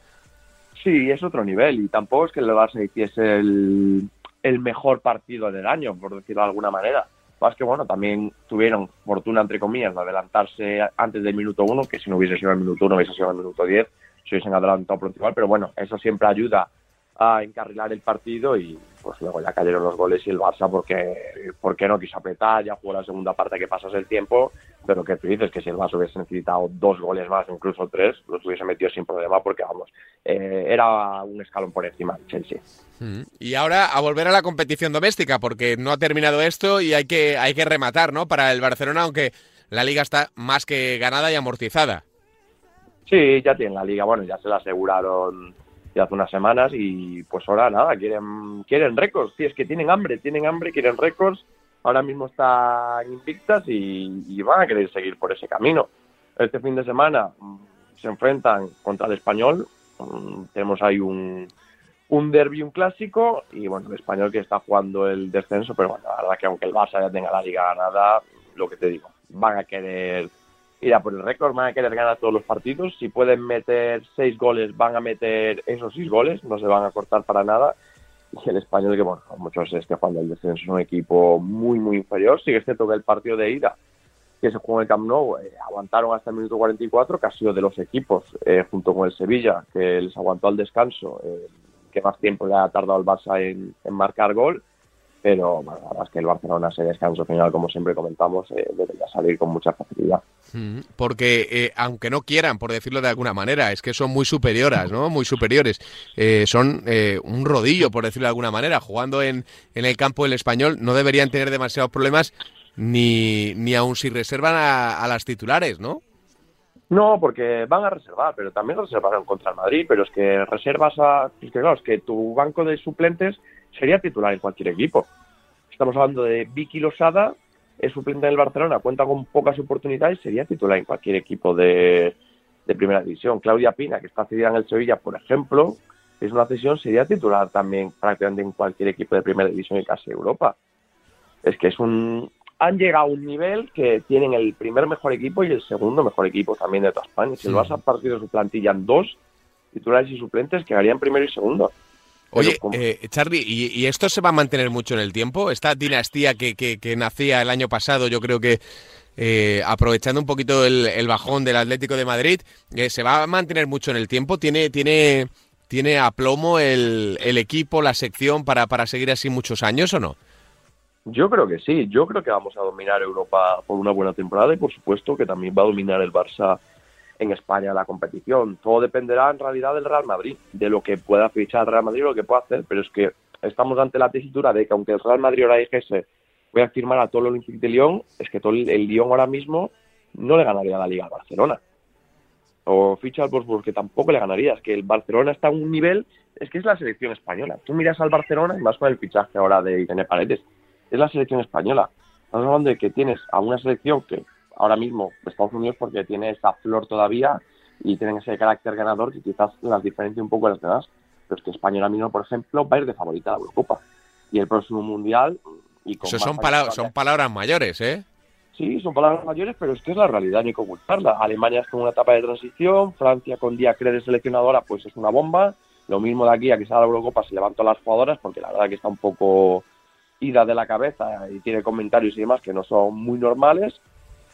[0.83, 4.09] Sí, es otro nivel y tampoco es que el Barça hiciese el,
[4.43, 7.09] el mejor partido del año, por decirlo de alguna manera.
[7.41, 11.99] Más que bueno, también tuvieron fortuna, entre comillas, de adelantarse antes del minuto uno, que
[11.99, 13.87] si no hubiese sido el minuto uno, hubiese sido el minuto diez,
[14.25, 16.69] se hubiesen adelantado por igual, pero bueno, eso siempre ayuda
[17.19, 21.53] a encarrilar el partido y pues luego ya cayeron los goles y el Barça porque,
[21.61, 24.53] porque no quiso apretar, ya jugó la segunda parte que pasase el tiempo,
[24.85, 28.17] pero que tú dices que si el Barça hubiese necesitado dos goles más, incluso tres,
[28.29, 29.91] los hubiese metido sin problema porque vamos,
[30.25, 32.61] eh, era un escalón por encima del Chelsea.
[33.01, 33.23] Mm.
[33.39, 37.05] Y ahora a volver a la competición doméstica, porque no ha terminado esto y hay
[37.05, 38.27] que, hay que rematar, ¿no?
[38.27, 39.33] Para el Barcelona, aunque
[39.71, 42.05] la liga está más que ganada y amortizada.
[43.09, 45.55] Sí, ya tienen la liga, bueno, ya se la aseguraron
[45.97, 49.91] ya hace unas semanas y pues ahora nada, quieren quieren récords, sí, es que tienen
[49.91, 51.43] hambre, tienen hambre, quieren récords,
[51.83, 55.89] ahora mismo están invictas y, y van a querer seguir por ese camino.
[56.39, 57.57] Este fin de semana mm,
[57.97, 59.67] se enfrentan contra el español,
[59.99, 61.49] mm, tenemos ahí un,
[62.11, 66.05] un derby, un clásico y bueno, el español que está jugando el descenso, pero bueno,
[66.07, 68.21] la verdad que aunque el Barça ya tenga la liga ganada,
[68.55, 70.29] lo que te digo, van a querer
[70.81, 72.95] ir a por el récord, van a querer ganar todos los partidos.
[72.99, 76.91] Si pueden meter seis goles, van a meter esos seis goles, no se van a
[76.91, 77.75] cortar para nada.
[78.33, 81.79] Y el español, que bueno, muchos es que jugando el descenso es un equipo muy,
[81.79, 82.41] muy inferior.
[82.41, 83.77] Sí que es cierto que el partido de ida
[84.41, 87.31] que se jugó en el Camp Nou eh, aguantaron hasta el minuto 44, que ha
[87.31, 91.47] sido de los equipos, eh, junto con el Sevilla, que les aguantó al descanso, eh,
[91.91, 94.63] que más tiempo le ha tardado el Barça en marcar gol.
[95.27, 98.65] Pero bueno, la verdad es que el Barcelona ese descanso final, como siempre comentamos, eh,
[98.75, 100.23] debería salir con mucha facilidad.
[100.53, 104.25] Mm, Porque eh, aunque no quieran, por decirlo de alguna manera, es que son muy
[104.25, 105.11] superioras, ¿no?
[105.11, 105.81] Muy superiores.
[106.17, 106.85] Eh, son
[107.25, 108.79] un rodillo, por decirlo de alguna manera.
[108.79, 112.33] Jugando en, en el campo del español no deberían tener demasiados problemas
[112.77, 116.03] ni, ni aun si reservan a, a las titulares, ¿no?
[116.89, 120.95] No, porque van a reservar, pero también reservaron contra el Madrid, pero es que reservas
[121.01, 121.33] a...
[121.41, 123.37] Es que claro, es que tu banco de suplentes
[123.79, 125.07] sería titular en cualquier equipo.
[125.71, 127.35] Estamos hablando de Vicky Losada,
[127.79, 132.15] es suplente en el Barcelona, cuenta con pocas oportunidades, sería titular en cualquier equipo de,
[132.67, 133.41] de primera división.
[133.41, 135.77] Claudia Pina, que está cedida en el Sevilla, por ejemplo,
[136.21, 140.11] es una cesión, sería titular también prácticamente en cualquier equipo de primera división y casi
[140.11, 140.57] Europa.
[141.43, 142.31] Es que es un...
[142.59, 146.27] Han llegado a un nivel que tienen el primer mejor equipo y el segundo mejor
[146.27, 147.37] equipo también de toda España.
[147.37, 147.59] Si el Sí.
[147.61, 149.19] Barça ha partido su plantilla en dos,
[149.75, 151.71] titulares y suplentes quedarían primero y segundo.
[152.31, 155.51] Oye, eh, Charlie, ¿y, y esto se va a mantener mucho en el tiempo?
[155.51, 158.61] Esta dinastía que, que, que nacía el año pasado, yo creo que
[159.17, 162.41] eh, aprovechando un poquito el, el bajón del Atlético de Madrid,
[162.75, 164.39] eh, ¿se va a mantener mucho en el tiempo?
[164.39, 165.29] ¿Tiene, tiene,
[165.69, 170.17] tiene aplomo el, el equipo, la sección para, para seguir así muchos años o no?
[171.07, 174.53] Yo creo que sí, yo creo que vamos a dominar Europa por una buena temporada
[174.53, 176.59] y por supuesto que también va a dominar el Barça
[177.19, 178.59] en España la competición.
[178.63, 182.03] Todo dependerá en realidad del Real Madrid, de lo que pueda fichar el Real Madrid
[182.03, 183.11] lo que pueda hacer, pero es que
[183.43, 186.07] estamos ante la tesitura de que aunque el Real Madrid ahora dijese
[186.53, 189.27] voy a firmar a todo el Olympique de Lyon, es que todo el, Lyon ahora
[189.27, 189.71] mismo
[190.15, 191.61] no le ganaría la Liga al Barcelona.
[192.65, 194.55] O ficha al Wolfsburg, que tampoco le ganaría.
[194.55, 197.59] Es que el Barcelona está a un nivel, es que es la selección española.
[197.65, 200.41] Tú miras al Barcelona y más con el fichaje ahora de Irene Paredes,
[200.91, 201.91] es la selección española.
[202.25, 204.25] Estamos hablando de que tienes a una selección que
[204.57, 207.41] ahora mismo Estados Unidos porque tiene esa flor todavía
[207.85, 210.89] y tienen ese carácter ganador que quizás las diferencia un poco de las demás.
[211.29, 213.39] Pero es que España ahora mismo, por ejemplo, va a ir de favorita a la
[213.41, 213.81] Eurocopa.
[214.33, 215.39] Y el próximo Mundial...
[215.85, 218.03] Y con Eso son, años pala- todavía- son palabras mayores, ¿eh?
[218.57, 221.13] Sí, son palabras mayores, pero es que es la realidad, ni que ocultarla.
[221.21, 225.11] Alemania está en una etapa de transición, Francia con Diacre de seleccionadora, pues es una
[225.11, 225.55] bomba.
[225.89, 228.51] Lo mismo de aquí a que sea la Eurocopa se levantó las jugadoras, porque la
[228.51, 229.63] verdad que está un poco
[230.19, 233.79] ida de la cabeza y tiene comentarios y demás que no son muy normales.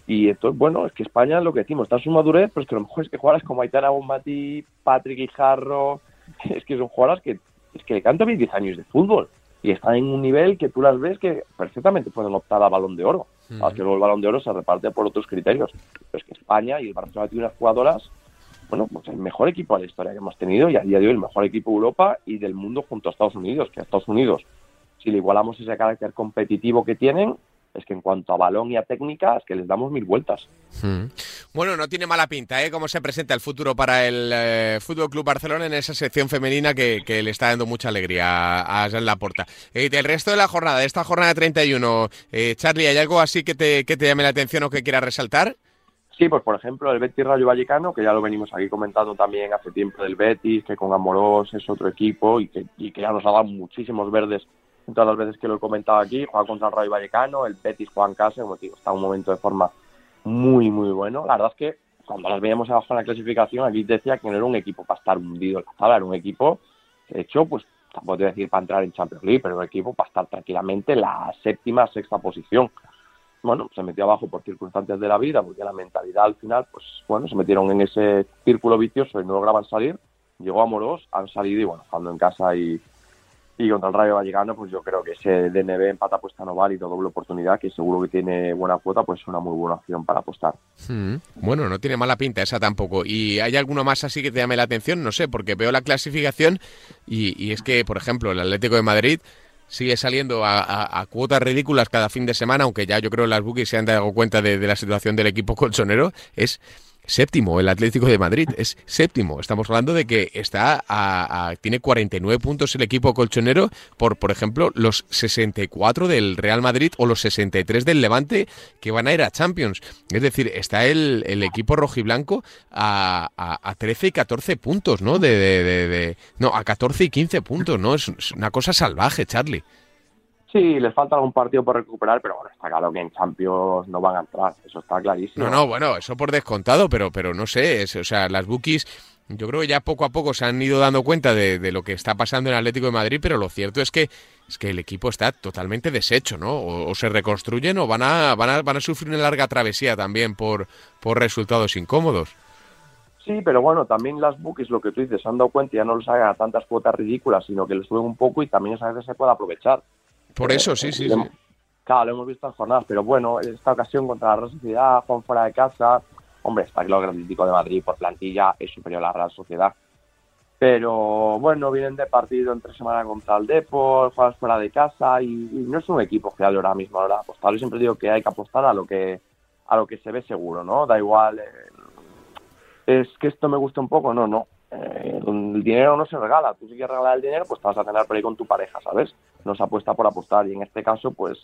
[0.07, 2.68] Y entonces, bueno, es que España, lo que decimos, está en su madurez, pero es
[2.68, 6.00] que lo mejor es que jugadoras como Aitana Bombati, Patrick Guijarro,
[6.44, 7.38] es que son jugadoras que,
[7.74, 9.28] es que le cantan 10 años de fútbol
[9.62, 12.96] y están en un nivel que tú las ves que perfectamente pueden optar a balón
[12.96, 13.26] de oro.
[13.48, 13.62] Mm.
[13.62, 15.70] Aunque luego el balón de oro se reparte por otros criterios.
[16.11, 18.11] Pero es que España y el Barcelona tiene unas jugadoras,
[18.68, 21.07] bueno, pues el mejor equipo de la historia que hemos tenido y a día de
[21.07, 23.84] hoy el mejor equipo de Europa y del mundo junto a Estados Unidos, que a
[23.84, 24.42] Estados Unidos,
[24.98, 27.36] si le igualamos ese carácter competitivo que tienen,
[27.75, 30.49] es que en cuanto a balón y a técnica, es que les damos mil vueltas.
[30.83, 31.05] Mm.
[31.55, 32.70] Bueno, no tiene mala pinta, ¿eh?
[32.70, 36.75] Cómo se presenta el futuro para el eh, Fútbol Club Barcelona en esa sección femenina
[36.75, 39.47] que, que le está dando mucha alegría a, a Jean Laporta.
[39.75, 43.43] Eh, del resto de la jornada, de esta jornada 31, eh, Charlie, ¿hay algo así
[43.43, 45.57] que te, que te llame la atención o que quieras resaltar?
[46.18, 49.53] Sí, pues por ejemplo el Betis Rayo Vallecano, que ya lo venimos aquí comentando también
[49.55, 53.12] hace tiempo del Betis, que con Amorós es otro equipo y que, y que ya
[53.12, 54.47] nos ha dado muchísimos verdes
[54.87, 57.89] todas las veces que lo he comentado aquí, juega contra el Rayo Vallecano, el Betis
[57.93, 59.70] juega en casa, como digo, está en un momento de forma
[60.24, 61.24] muy, muy bueno.
[61.26, 64.37] La verdad es que cuando las veíamos abajo en la clasificación, aquí decía que no
[64.37, 66.59] era un equipo para estar hundido en la tabla, era un equipo,
[67.09, 69.64] de hecho, pues tampoco te voy a decir para entrar en Champions League, pero un
[69.64, 72.70] equipo para estar tranquilamente en la séptima, sexta posición
[73.43, 76.85] bueno, se metió abajo por circunstancias de la vida, porque la mentalidad al final, pues
[77.09, 79.99] bueno, se metieron en ese círculo vicioso y no lograban salir.
[80.39, 82.80] Llegó Amorós, han salido y bueno, jugando en casa y,
[83.59, 86.88] y contra el Rayo Vallecano, pues yo creo que ese DNB empata apuesta no válido,
[86.88, 90.20] doble oportunidad, que seguro que tiene buena cuota, pues es una muy buena opción para
[90.20, 90.55] apostar.
[90.88, 91.16] Mm.
[91.36, 93.05] Bueno, no tiene mala pinta esa tampoco.
[93.05, 95.03] ¿Y hay alguno más así que te llame la atención?
[95.03, 96.59] No sé, porque veo la clasificación
[97.07, 99.20] y, es que, por ejemplo, el Atlético de Madrid
[99.68, 103.68] sigue saliendo a cuotas ridículas cada fin de semana, aunque ya yo creo las bookies
[103.68, 106.61] se han dado cuenta de, de la situación del equipo colchonero, es
[107.07, 109.40] séptimo el Atlético de Madrid, es séptimo.
[109.40, 114.30] Estamos hablando de que está a, a- tiene 49 puntos el equipo colchonero por, por
[114.30, 118.48] ejemplo, los 64 del Real Madrid o los 63 del Levante
[118.80, 119.80] que van a ir a Champions.
[120.11, 125.18] Es decir, está el, el equipo rojiblanco a, a, a 13 y 14 puntos, ¿no?
[125.18, 127.94] De, de- no, a 14 y 15 puntos, ¿no?
[127.94, 129.62] Es, es una cosa salvaje, Charlie.
[130.53, 134.00] Sí, les falta algún partido por recuperar, pero bueno, está claro que en Champions no
[134.03, 135.46] van a entrar, eso está clarísimo.
[135.46, 138.86] No, no, bueno, eso por descontado, pero, pero no sé, es- o sea, las bookies,
[139.28, 141.82] yo creo que ya poco a poco se han ido dando cuenta de, de lo
[141.82, 144.11] que está pasando en Atlético de Madrid, pero lo cierto es que
[144.46, 146.50] es que el equipo está totalmente deshecho, ¿no?
[146.53, 149.96] O, o se reconstruyen o van a, van a van a sufrir una larga travesía
[149.96, 150.66] también por,
[151.00, 152.28] por resultados incómodos.
[153.24, 155.78] Sí, pero bueno, también las bookies, lo que tú dices, se han dado cuenta y
[155.78, 158.48] ya no les hagan a tantas cuotas ridículas, sino que les suben un poco y
[158.48, 159.82] también esa veces se puede aprovechar.
[160.35, 161.30] Por eso, sí, sí, Lo sí.
[161.85, 165.05] Claro, lo hemos visto en jornadas, pero bueno, en esta ocasión contra la Real Sociedad,
[165.05, 166.01] Juan fuera de casa,
[166.43, 169.30] hombre, está claro que el Atlético de Madrid por plantilla es superior a la Real
[169.30, 169.74] Sociedad.
[170.59, 175.26] Pero bueno, vienen de partido entre semana contra el Depor, juegas fuera de casa y,
[175.26, 177.53] y no es un equipo fiable ahora mismo a la hora de apostar.
[177.53, 179.20] Yo siempre digo que hay que apostar a lo que
[179.66, 180.87] a lo que se ve seguro, ¿no?
[180.87, 181.72] Da igual, eh,
[182.87, 184.47] es que esto me gusta un poco, no, no.
[184.73, 186.55] Eh, el dinero no se regala.
[186.55, 188.47] Tú si quieres regalar el dinero, pues te vas a cenar por ahí con tu
[188.47, 189.14] pareja, ¿sabes?
[189.45, 190.49] No se apuesta por apostar.
[190.49, 191.39] Y en este caso, pues,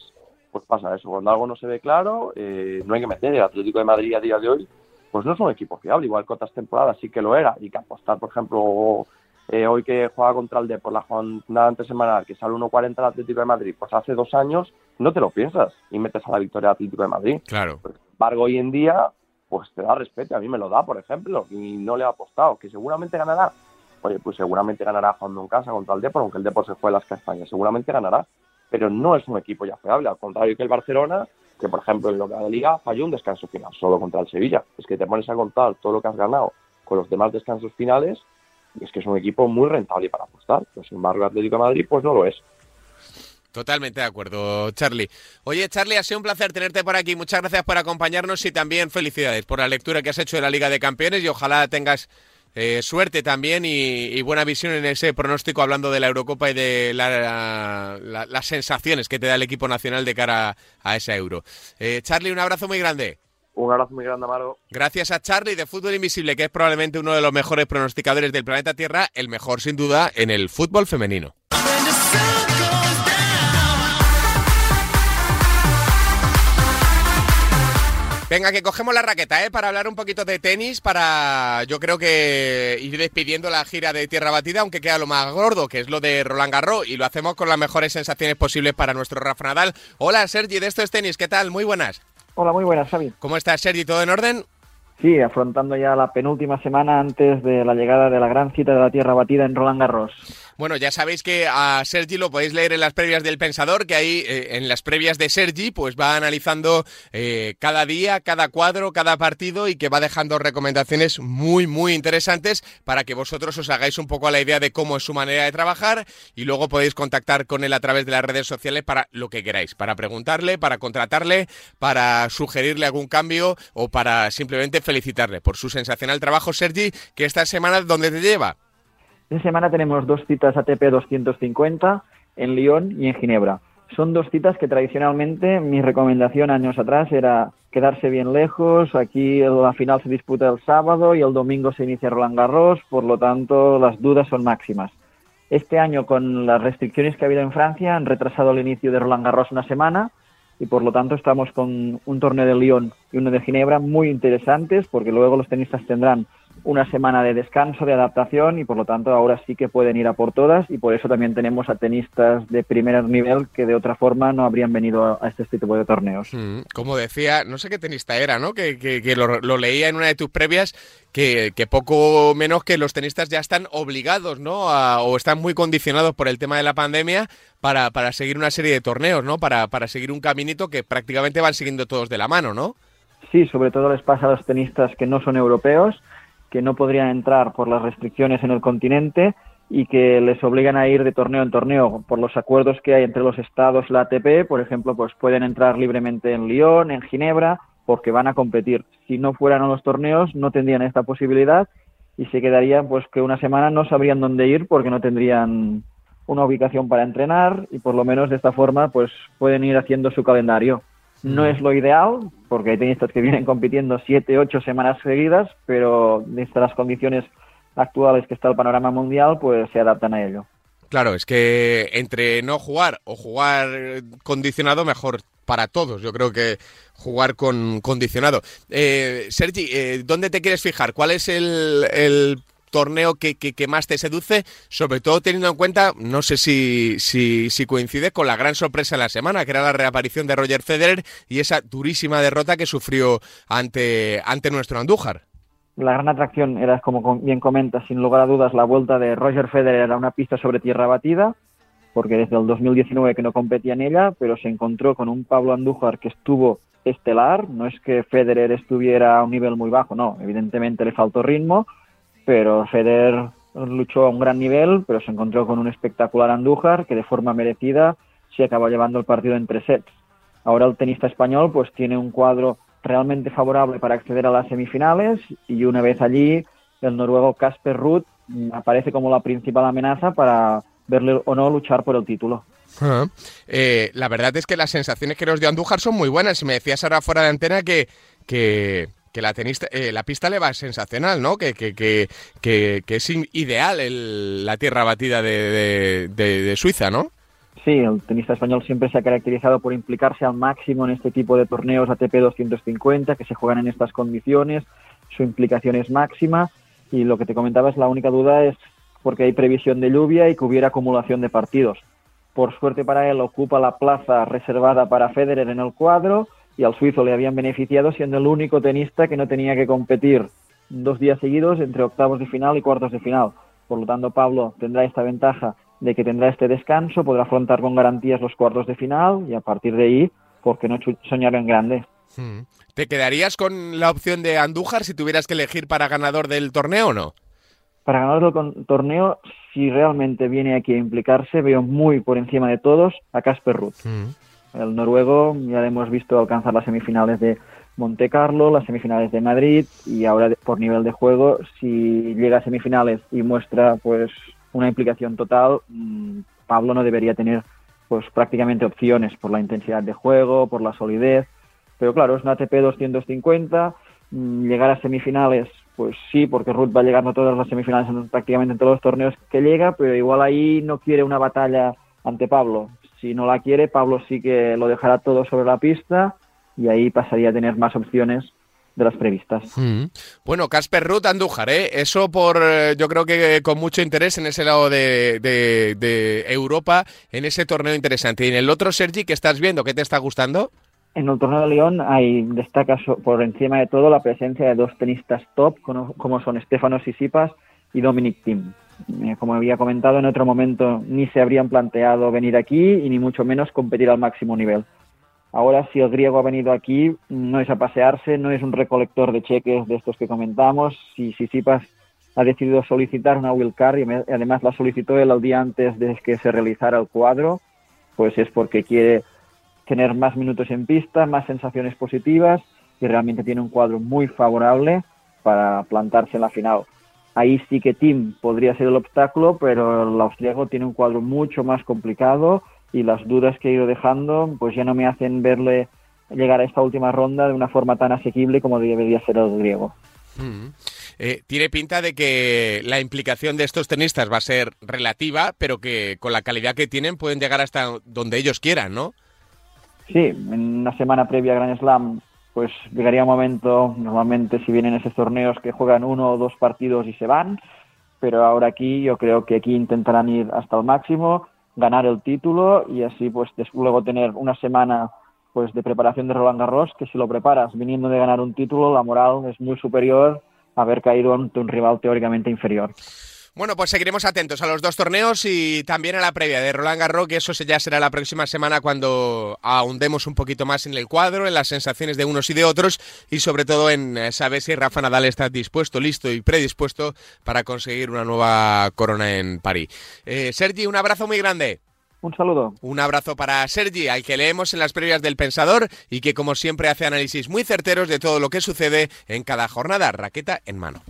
[0.50, 1.10] pues pasa eso.
[1.10, 3.34] Cuando algo no se ve claro, eh, no hay que meter.
[3.34, 4.68] El Atlético de Madrid a día de hoy,
[5.10, 6.06] pues no es un equipo fiable.
[6.06, 7.54] Igual que otras temporadas sí que lo era.
[7.60, 9.06] Y que apostar, por ejemplo,
[9.48, 13.04] eh, hoy que juega contra el Depor, la jornada antes semanal, que sale 1.40 el
[13.04, 16.38] Atlético de Madrid, pues hace dos años no te lo piensas y metes a la
[16.38, 17.40] victoria del Atlético de Madrid.
[17.46, 17.80] Claro.
[17.82, 19.10] Sin embargo, hoy en día,
[19.48, 22.08] pues te da respeto, a mí me lo da, por ejemplo, y no le ha
[22.08, 23.52] apostado, que seguramente ganará.
[24.02, 26.90] Oye, pues seguramente ganará jugando en casa contra el Depor, aunque el Depor se fue
[26.90, 28.26] a las castañas, seguramente ganará,
[28.70, 31.26] pero no es un equipo ya fiable, al contrario que el Barcelona,
[31.58, 34.28] que por ejemplo en lo que de liga falló un descanso final solo contra el
[34.28, 34.62] Sevilla.
[34.76, 36.52] Es que te pones a contar todo lo que has ganado
[36.84, 38.22] con los demás descansos finales,
[38.78, 41.56] y es que es un equipo muy rentable para apostar, pero sin embargo el Atlético
[41.56, 42.36] de Madrid pues no lo es.
[43.52, 45.08] Totalmente de acuerdo, Charlie.
[45.44, 47.16] Oye, Charlie, ha sido un placer tenerte por aquí.
[47.16, 50.50] Muchas gracias por acompañarnos y también felicidades por la lectura que has hecho de la
[50.50, 52.08] Liga de Campeones y ojalá tengas
[52.54, 56.54] eh, suerte también y, y buena visión en ese pronóstico hablando de la Eurocopa y
[56.54, 61.14] de la- la- las sensaciones que te da el equipo nacional de cara a esa
[61.16, 61.42] Euro.
[61.78, 63.18] Eh, Charlie, un abrazo muy grande.
[63.54, 64.58] Un abrazo muy grande, Amaro.
[64.70, 68.44] Gracias a Charlie de Fútbol Invisible, que es probablemente uno de los mejores pronosticadores del
[68.44, 71.34] planeta Tierra, el mejor sin duda en el fútbol femenino.
[78.30, 79.50] Venga, que cogemos la raqueta, ¿eh?
[79.50, 84.06] Para hablar un poquito de tenis, para yo creo que ir despidiendo la gira de
[84.06, 87.06] Tierra Batida, aunque queda lo más gordo, que es lo de Roland Garros, y lo
[87.06, 89.72] hacemos con las mejores sensaciones posibles para nuestro Rafa Nadal.
[89.96, 91.50] Hola, Sergi, de esto es tenis, ¿qué tal?
[91.50, 92.02] Muy buenas.
[92.34, 93.14] Hola, muy buenas, Xavi.
[93.18, 93.86] ¿Cómo estás, Sergi?
[93.86, 94.44] ¿Todo en orden?
[95.00, 98.80] Sí, afrontando ya la penúltima semana antes de la llegada de la gran cita de
[98.80, 100.12] la Tierra Batida en Roland Garros.
[100.56, 103.94] Bueno, ya sabéis que a Sergi lo podéis leer en las previas del Pensador, que
[103.94, 108.92] ahí eh, en las previas de Sergi pues va analizando eh, cada día, cada cuadro,
[108.92, 113.98] cada partido y que va dejando recomendaciones muy, muy interesantes para que vosotros os hagáis
[113.98, 116.96] un poco a la idea de cómo es su manera de trabajar y luego podéis
[116.96, 120.58] contactar con él a través de las redes sociales para lo que queráis, para preguntarle,
[120.58, 121.46] para contratarle,
[121.78, 127.44] para sugerirle algún cambio o para simplemente felicitarle por su sensacional trabajo, Sergi, que esta
[127.44, 128.56] semana, ¿dónde te lleva?
[129.28, 132.02] Esta semana tenemos dos citas ATP 250
[132.36, 133.60] en Lyon y en Ginebra.
[133.94, 138.94] Son dos citas que tradicionalmente mi recomendación años atrás era quedarse bien lejos.
[138.94, 143.04] Aquí la final se disputa el sábado y el domingo se inicia Roland Garros, por
[143.04, 144.90] lo tanto las dudas son máximas.
[145.50, 149.00] Este año con las restricciones que ha habido en Francia han retrasado el inicio de
[149.00, 150.12] Roland Garros una semana
[150.60, 154.10] y por lo tanto estamos con un torneo de Lyon y uno de Ginebra muy
[154.10, 156.26] interesantes porque luego los tenistas tendrán
[156.68, 160.06] una semana de descanso, de adaptación y por lo tanto ahora sí que pueden ir
[160.06, 163.74] a por todas y por eso también tenemos a tenistas de primer nivel que de
[163.74, 166.28] otra forma no habrían venido a este tipo de torneos.
[166.34, 168.52] Mm, como decía, no sé qué tenista era, ¿no?
[168.52, 170.74] Que, que- que lo, lo leía en una de tus previas,
[171.10, 174.68] que, que poco menos que los tenistas ya están obligados, ¿no?
[174.68, 177.28] A- o están muy condicionados por el tema de la pandemia
[177.62, 179.38] para, para seguir una serie de torneos, ¿no?
[179.38, 182.76] Para, para seguir un caminito que prácticamente van siguiendo todos de la mano, ¿no?
[183.32, 185.96] Sí, sobre todo les pasa a los tenistas que no son europeos,
[186.50, 189.34] que no podrían entrar por las restricciones en el continente
[189.70, 193.04] y que les obligan a ir de torneo en torneo por los acuerdos que hay
[193.04, 197.60] entre los estados la ATP, por ejemplo, pues pueden entrar libremente en Lyon, en Ginebra,
[197.84, 198.84] porque van a competir.
[199.06, 201.68] Si no fueran a los torneos, no tendrían esta posibilidad
[202.16, 205.82] y se quedarían pues que una semana no sabrían dónde ir porque no tendrían
[206.26, 210.10] una ubicación para entrenar y por lo menos de esta forma pues pueden ir haciendo
[210.10, 210.82] su calendario.
[211.22, 216.22] No es lo ideal, porque hay tenistas que vienen compitiendo siete, ocho semanas seguidas, pero
[216.26, 217.24] desde las condiciones
[217.76, 220.46] actuales que está el panorama mundial, pues se adaptan a ello.
[220.88, 223.68] Claro, es que entre no jugar o jugar
[224.22, 226.02] condicionado, mejor para todos.
[226.02, 226.58] Yo creo que
[226.94, 228.42] jugar con condicionado.
[228.70, 230.92] Eh, Sergi, eh, ¿dónde te quieres fijar?
[230.92, 233.36] ¿Cuál es el, el torneo que,
[233.68, 234.44] más te seduce?
[234.68, 236.96] Sobre todo teniendo en cuenta, no sé si,
[237.66, 241.02] coincide con la gran sorpresa de la semana, que era la reaparición de Roger Federer
[241.28, 245.22] y esa durísima derrota que sufrió ante, nuestro Andújar.
[245.76, 249.14] La gran atracción era, como com- bien comentas, sin lugar a dudas, la vuelta de
[249.14, 251.36] Roger Federer a una pista sobre tierra batida,
[251.94, 255.52] porque desde el 2019 que no competía en ella, pero se encontró con un Pablo
[255.52, 257.48] Andújar que estuvo estelar.
[257.48, 261.66] No es que Federer estuviera a un nivel muy bajo, no, evidentemente le faltó ritmo,
[262.28, 266.94] pero Federer luchó a un gran nivel, pero se encontró con un espectacular Andújar que
[266.94, 267.96] de forma merecida
[268.36, 269.90] se acabó llevando el partido en tres sets.
[270.44, 275.20] Ahora el tenista español pues tiene un cuadro realmente favorable para acceder a las semifinales
[275.48, 276.44] y una vez allí
[276.82, 278.02] el noruego Casper Ruud
[278.52, 282.44] aparece como la principal amenaza para verle o no luchar por el título.
[282.82, 283.06] Ah.
[283.46, 286.42] Eh, la verdad es que las sensaciones que nos dio Andújar son muy buenas.
[286.42, 287.88] Y me decías ahora fuera de antena que,
[288.26, 291.36] que, que la, tenista, eh, la pista le va sensacional, ¿no?
[291.36, 292.08] Que, que, que,
[292.40, 297.10] que, que es ideal el- la tierra batida de, de- de- de Suiza, ¿no?
[297.64, 301.36] Sí, el tenista español siempre se ha caracterizado por implicarse al máximo en este tipo
[301.36, 304.64] de torneos ATP 250 que se juegan en estas condiciones.
[305.16, 306.50] Su implicación es máxima
[306.92, 308.56] y lo que te comentaba es la única duda es
[309.02, 311.78] porque hay previsión de lluvia y que hubiera acumulación de partidos.
[312.32, 316.28] Por suerte para él ocupa la plaza reservada para Federer en el cuadro
[316.58, 320.26] y al suizo le habían beneficiado siendo el único tenista que no tenía que competir
[320.68, 323.30] dos días seguidos entre octavos de final y cuartos de final.
[323.68, 327.74] Por lo tanto, Pablo tendrá esta ventaja de que tendrá este descanso, podrá afrontar con
[327.76, 330.10] garantías los cuartos de final y a partir de ahí,
[330.42, 330.78] ¿por qué no
[331.08, 331.84] soñar en grande?
[332.16, 332.40] Mm.
[332.74, 336.88] ¿Te quedarías con la opción de Andújar si tuvieras que elegir para ganador del torneo
[336.88, 337.14] o no?
[337.84, 339.18] Para ganar el con- torneo,
[339.54, 343.74] si realmente viene aquí a implicarse, veo muy por encima de todos a Casper Ruud.
[344.54, 347.38] El noruego ya le hemos visto alcanzar las semifinales de
[347.76, 352.42] Monte Carlo, las semifinales de Madrid y ahora por nivel de juego, si llega a
[352.42, 354.10] semifinales y muestra pues
[354.52, 357.44] una implicación total, mm, Pablo no debería tener
[357.88, 361.26] pues prácticamente opciones por la intensidad de juego, por la solidez.
[361.78, 363.74] Pero claro, es una ATP 250,
[364.10, 367.88] mm, llegar a semifinales, pues sí, porque Ruth va a llegar no todas las semifinales
[367.88, 371.74] en prácticamente en todos los torneos que llega, pero igual ahí no quiere una batalla
[372.04, 372.70] ante Pablo.
[373.00, 376.16] Si no la quiere, Pablo sí que lo dejará todo sobre la pista
[376.56, 378.24] y ahí pasaría a tener más opciones
[378.74, 379.42] de las previstas.
[379.56, 379.84] Mm.
[380.24, 381.80] Bueno, Casper Ruth Andújar, ¿eh?
[381.80, 386.24] eso por eh, yo creo que con mucho interés en ese lado de, de- de
[386.32, 388.24] Europa, en ese torneo interesante.
[388.24, 389.64] Y en el otro, Sergi, que estás viendo?
[389.64, 390.52] ¿Qué te está gustando?
[390.94, 394.70] En el torneo de León hay, destaca por encima de todo la presencia de dos
[394.78, 397.30] tenistas top, como, son Stefanos Sisipas
[397.74, 398.52] y Dominic Thiem.
[398.86, 402.98] Eh, Como había comentado en otro momento, ni se habrían planteado venir aquí y ni
[402.98, 404.64] mucho menos competir al máximo nivel.
[405.32, 409.12] Ahora, si el griego ha venido aquí, no es a pasearse, no es un recolector
[409.12, 410.78] de cheques de estos que comentamos.
[410.96, 411.62] Si Sisipas
[412.16, 415.96] ha decidido solicitar una wildcard y me- además la solicitó él el día antes de
[416.04, 417.40] que se realizara el cuadro,
[417.96, 419.02] pues es porque quiere
[419.66, 422.40] tener más minutos en pista, más sensaciones positivas
[422.80, 424.82] y realmente tiene un cuadro muy favorable
[425.22, 426.62] para plantarse en la final.
[427.18, 431.42] Ahí sí que Tim podría ser el obstáculo, pero el austriaco tiene un cuadro mucho
[431.42, 435.66] más complicado y las dudas que he ido dejando pues ya no me hacen verle
[436.10, 439.74] llegar a esta última ronda de una forma tan asequible como debería ser el griego.
[440.16, 440.50] Mm.
[441.00, 445.58] Eh, tiene pinta de que la implicación de estos tenistas va a ser relativa, pero
[445.58, 448.94] que con la calidad que tienen pueden llegar hasta donde ellos quieran, ¿no?
[449.88, 452.00] Sí, en una semana previa a Grand Slam,
[452.38, 456.86] pues llegaría un momento, normalmente si vienen esos torneos que juegan uno o dos partidos
[456.86, 457.40] y se van,
[457.98, 461.26] pero ahora aquí yo creo que aquí intentarán ir hasta el máximo,
[461.56, 464.88] ganar el título y así pues luego tener una semana
[465.32, 468.72] pues de preparación de Roland Garros, que si lo preparas viniendo de ganar un título,
[468.72, 470.22] la moral es muy superior
[470.54, 472.72] a haber caído ante un rival teóricamente inferior.
[473.38, 476.80] Bueno, pues seguiremos atentos a los dos torneos y también a la previa de Roland
[476.80, 480.74] Garros, que eso se- ya será la próxima semana cuando ahondemos un poquito más en
[480.74, 484.10] el cuadro, en las sensaciones de unos y de otros y sobre todo en eh,
[484.10, 489.38] saber si Rafa Nadal está dispuesto, listo y predispuesto para conseguir una nueva corona en
[489.38, 489.68] París.
[490.04, 491.60] Eh, Sergi, un abrazo muy grande.
[492.00, 492.54] Un saludo.
[492.60, 496.34] Un abrazo para Sergi, al que leemos en las previas del Pensador y que como
[496.34, 500.58] siempre hace análisis muy certeros de todo lo que sucede en cada jornada, raqueta en
[500.58, 500.82] mano.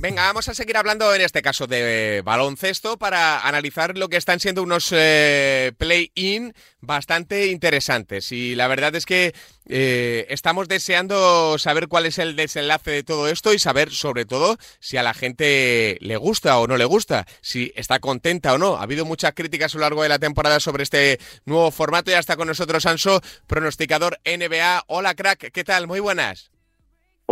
[0.00, 4.40] Venga, vamos a seguir hablando en este caso de baloncesto para analizar lo que están
[4.40, 8.32] siendo unos eh, play-in bastante interesantes.
[8.32, 9.34] Y la verdad es que
[9.68, 14.56] eh, estamos deseando saber cuál es el desenlace de todo esto y saber sobre todo
[14.78, 18.76] si a la gente le gusta o no le gusta, si está contenta o no.
[18.78, 22.14] Ha habido muchas críticas a lo largo de la temporada sobre este nuevo formato y
[22.14, 24.84] hasta con nosotros Anso, pronosticador NBA.
[24.86, 25.86] Hola crack, ¿qué tal?
[25.86, 26.50] Muy buenas.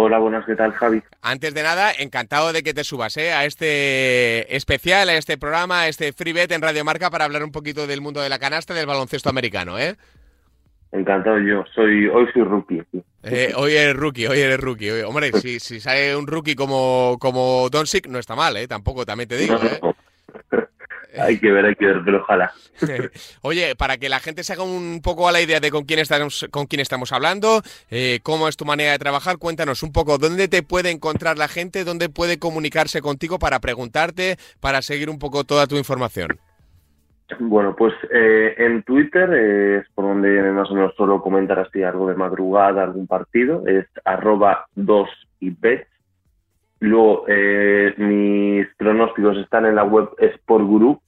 [0.00, 1.02] Hola, buenas, ¿qué tal, Javi?
[1.22, 3.32] Antes de nada, encantado de que te subas ¿eh?
[3.32, 7.42] a este especial, a este programa, a este free bet en Radio Marca para hablar
[7.42, 9.76] un poquito del mundo de la canasta y del baloncesto americano.
[9.76, 9.96] ¿eh?
[10.92, 11.64] Encantado yo.
[11.74, 12.80] Soy, hoy soy rookie.
[12.92, 13.02] sí.
[13.24, 14.88] Eh, hoy eres rookie, hoy eres rookie.
[14.88, 18.68] Hoy- hombre, si, si sale un rookie como, como Doncic, no está mal, ¿eh?
[18.68, 19.56] tampoco, también te digo.
[19.56, 19.80] ¿eh?
[21.20, 22.52] Hay que ver, hay que ver, pero ojalá.
[23.42, 26.00] Oye, para que la gente se haga un poco a la idea de con quién
[26.00, 30.18] estamos, con quién estamos hablando, eh, cómo es tu manera de trabajar, cuéntanos un poco
[30.18, 35.18] dónde te puede encontrar la gente, dónde puede comunicarse contigo para preguntarte, para seguir un
[35.18, 36.38] poco toda tu información.
[37.38, 41.82] Bueno, pues eh, en Twitter eh, es por donde más o menos suelo comentar así
[41.82, 45.08] algo de madrugada, algún partido, es arroba 2
[45.40, 45.56] y.
[46.80, 51.02] Luego eh, mis pronósticos están en la web Sport Guru,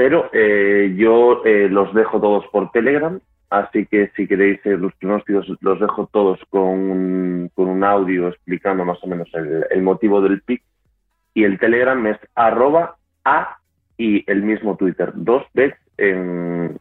[0.00, 3.20] pero eh, yo eh, los dejo todos por Telegram,
[3.50, 8.28] así que si queréis eh, los pronósticos los dejo todos con un, con un audio
[8.28, 10.62] explicando más o menos el, motivo del pick.
[11.34, 12.96] Y el Telegram es arroba
[13.26, 13.58] a
[13.98, 16.78] y el mismo Twitter, dos bets en,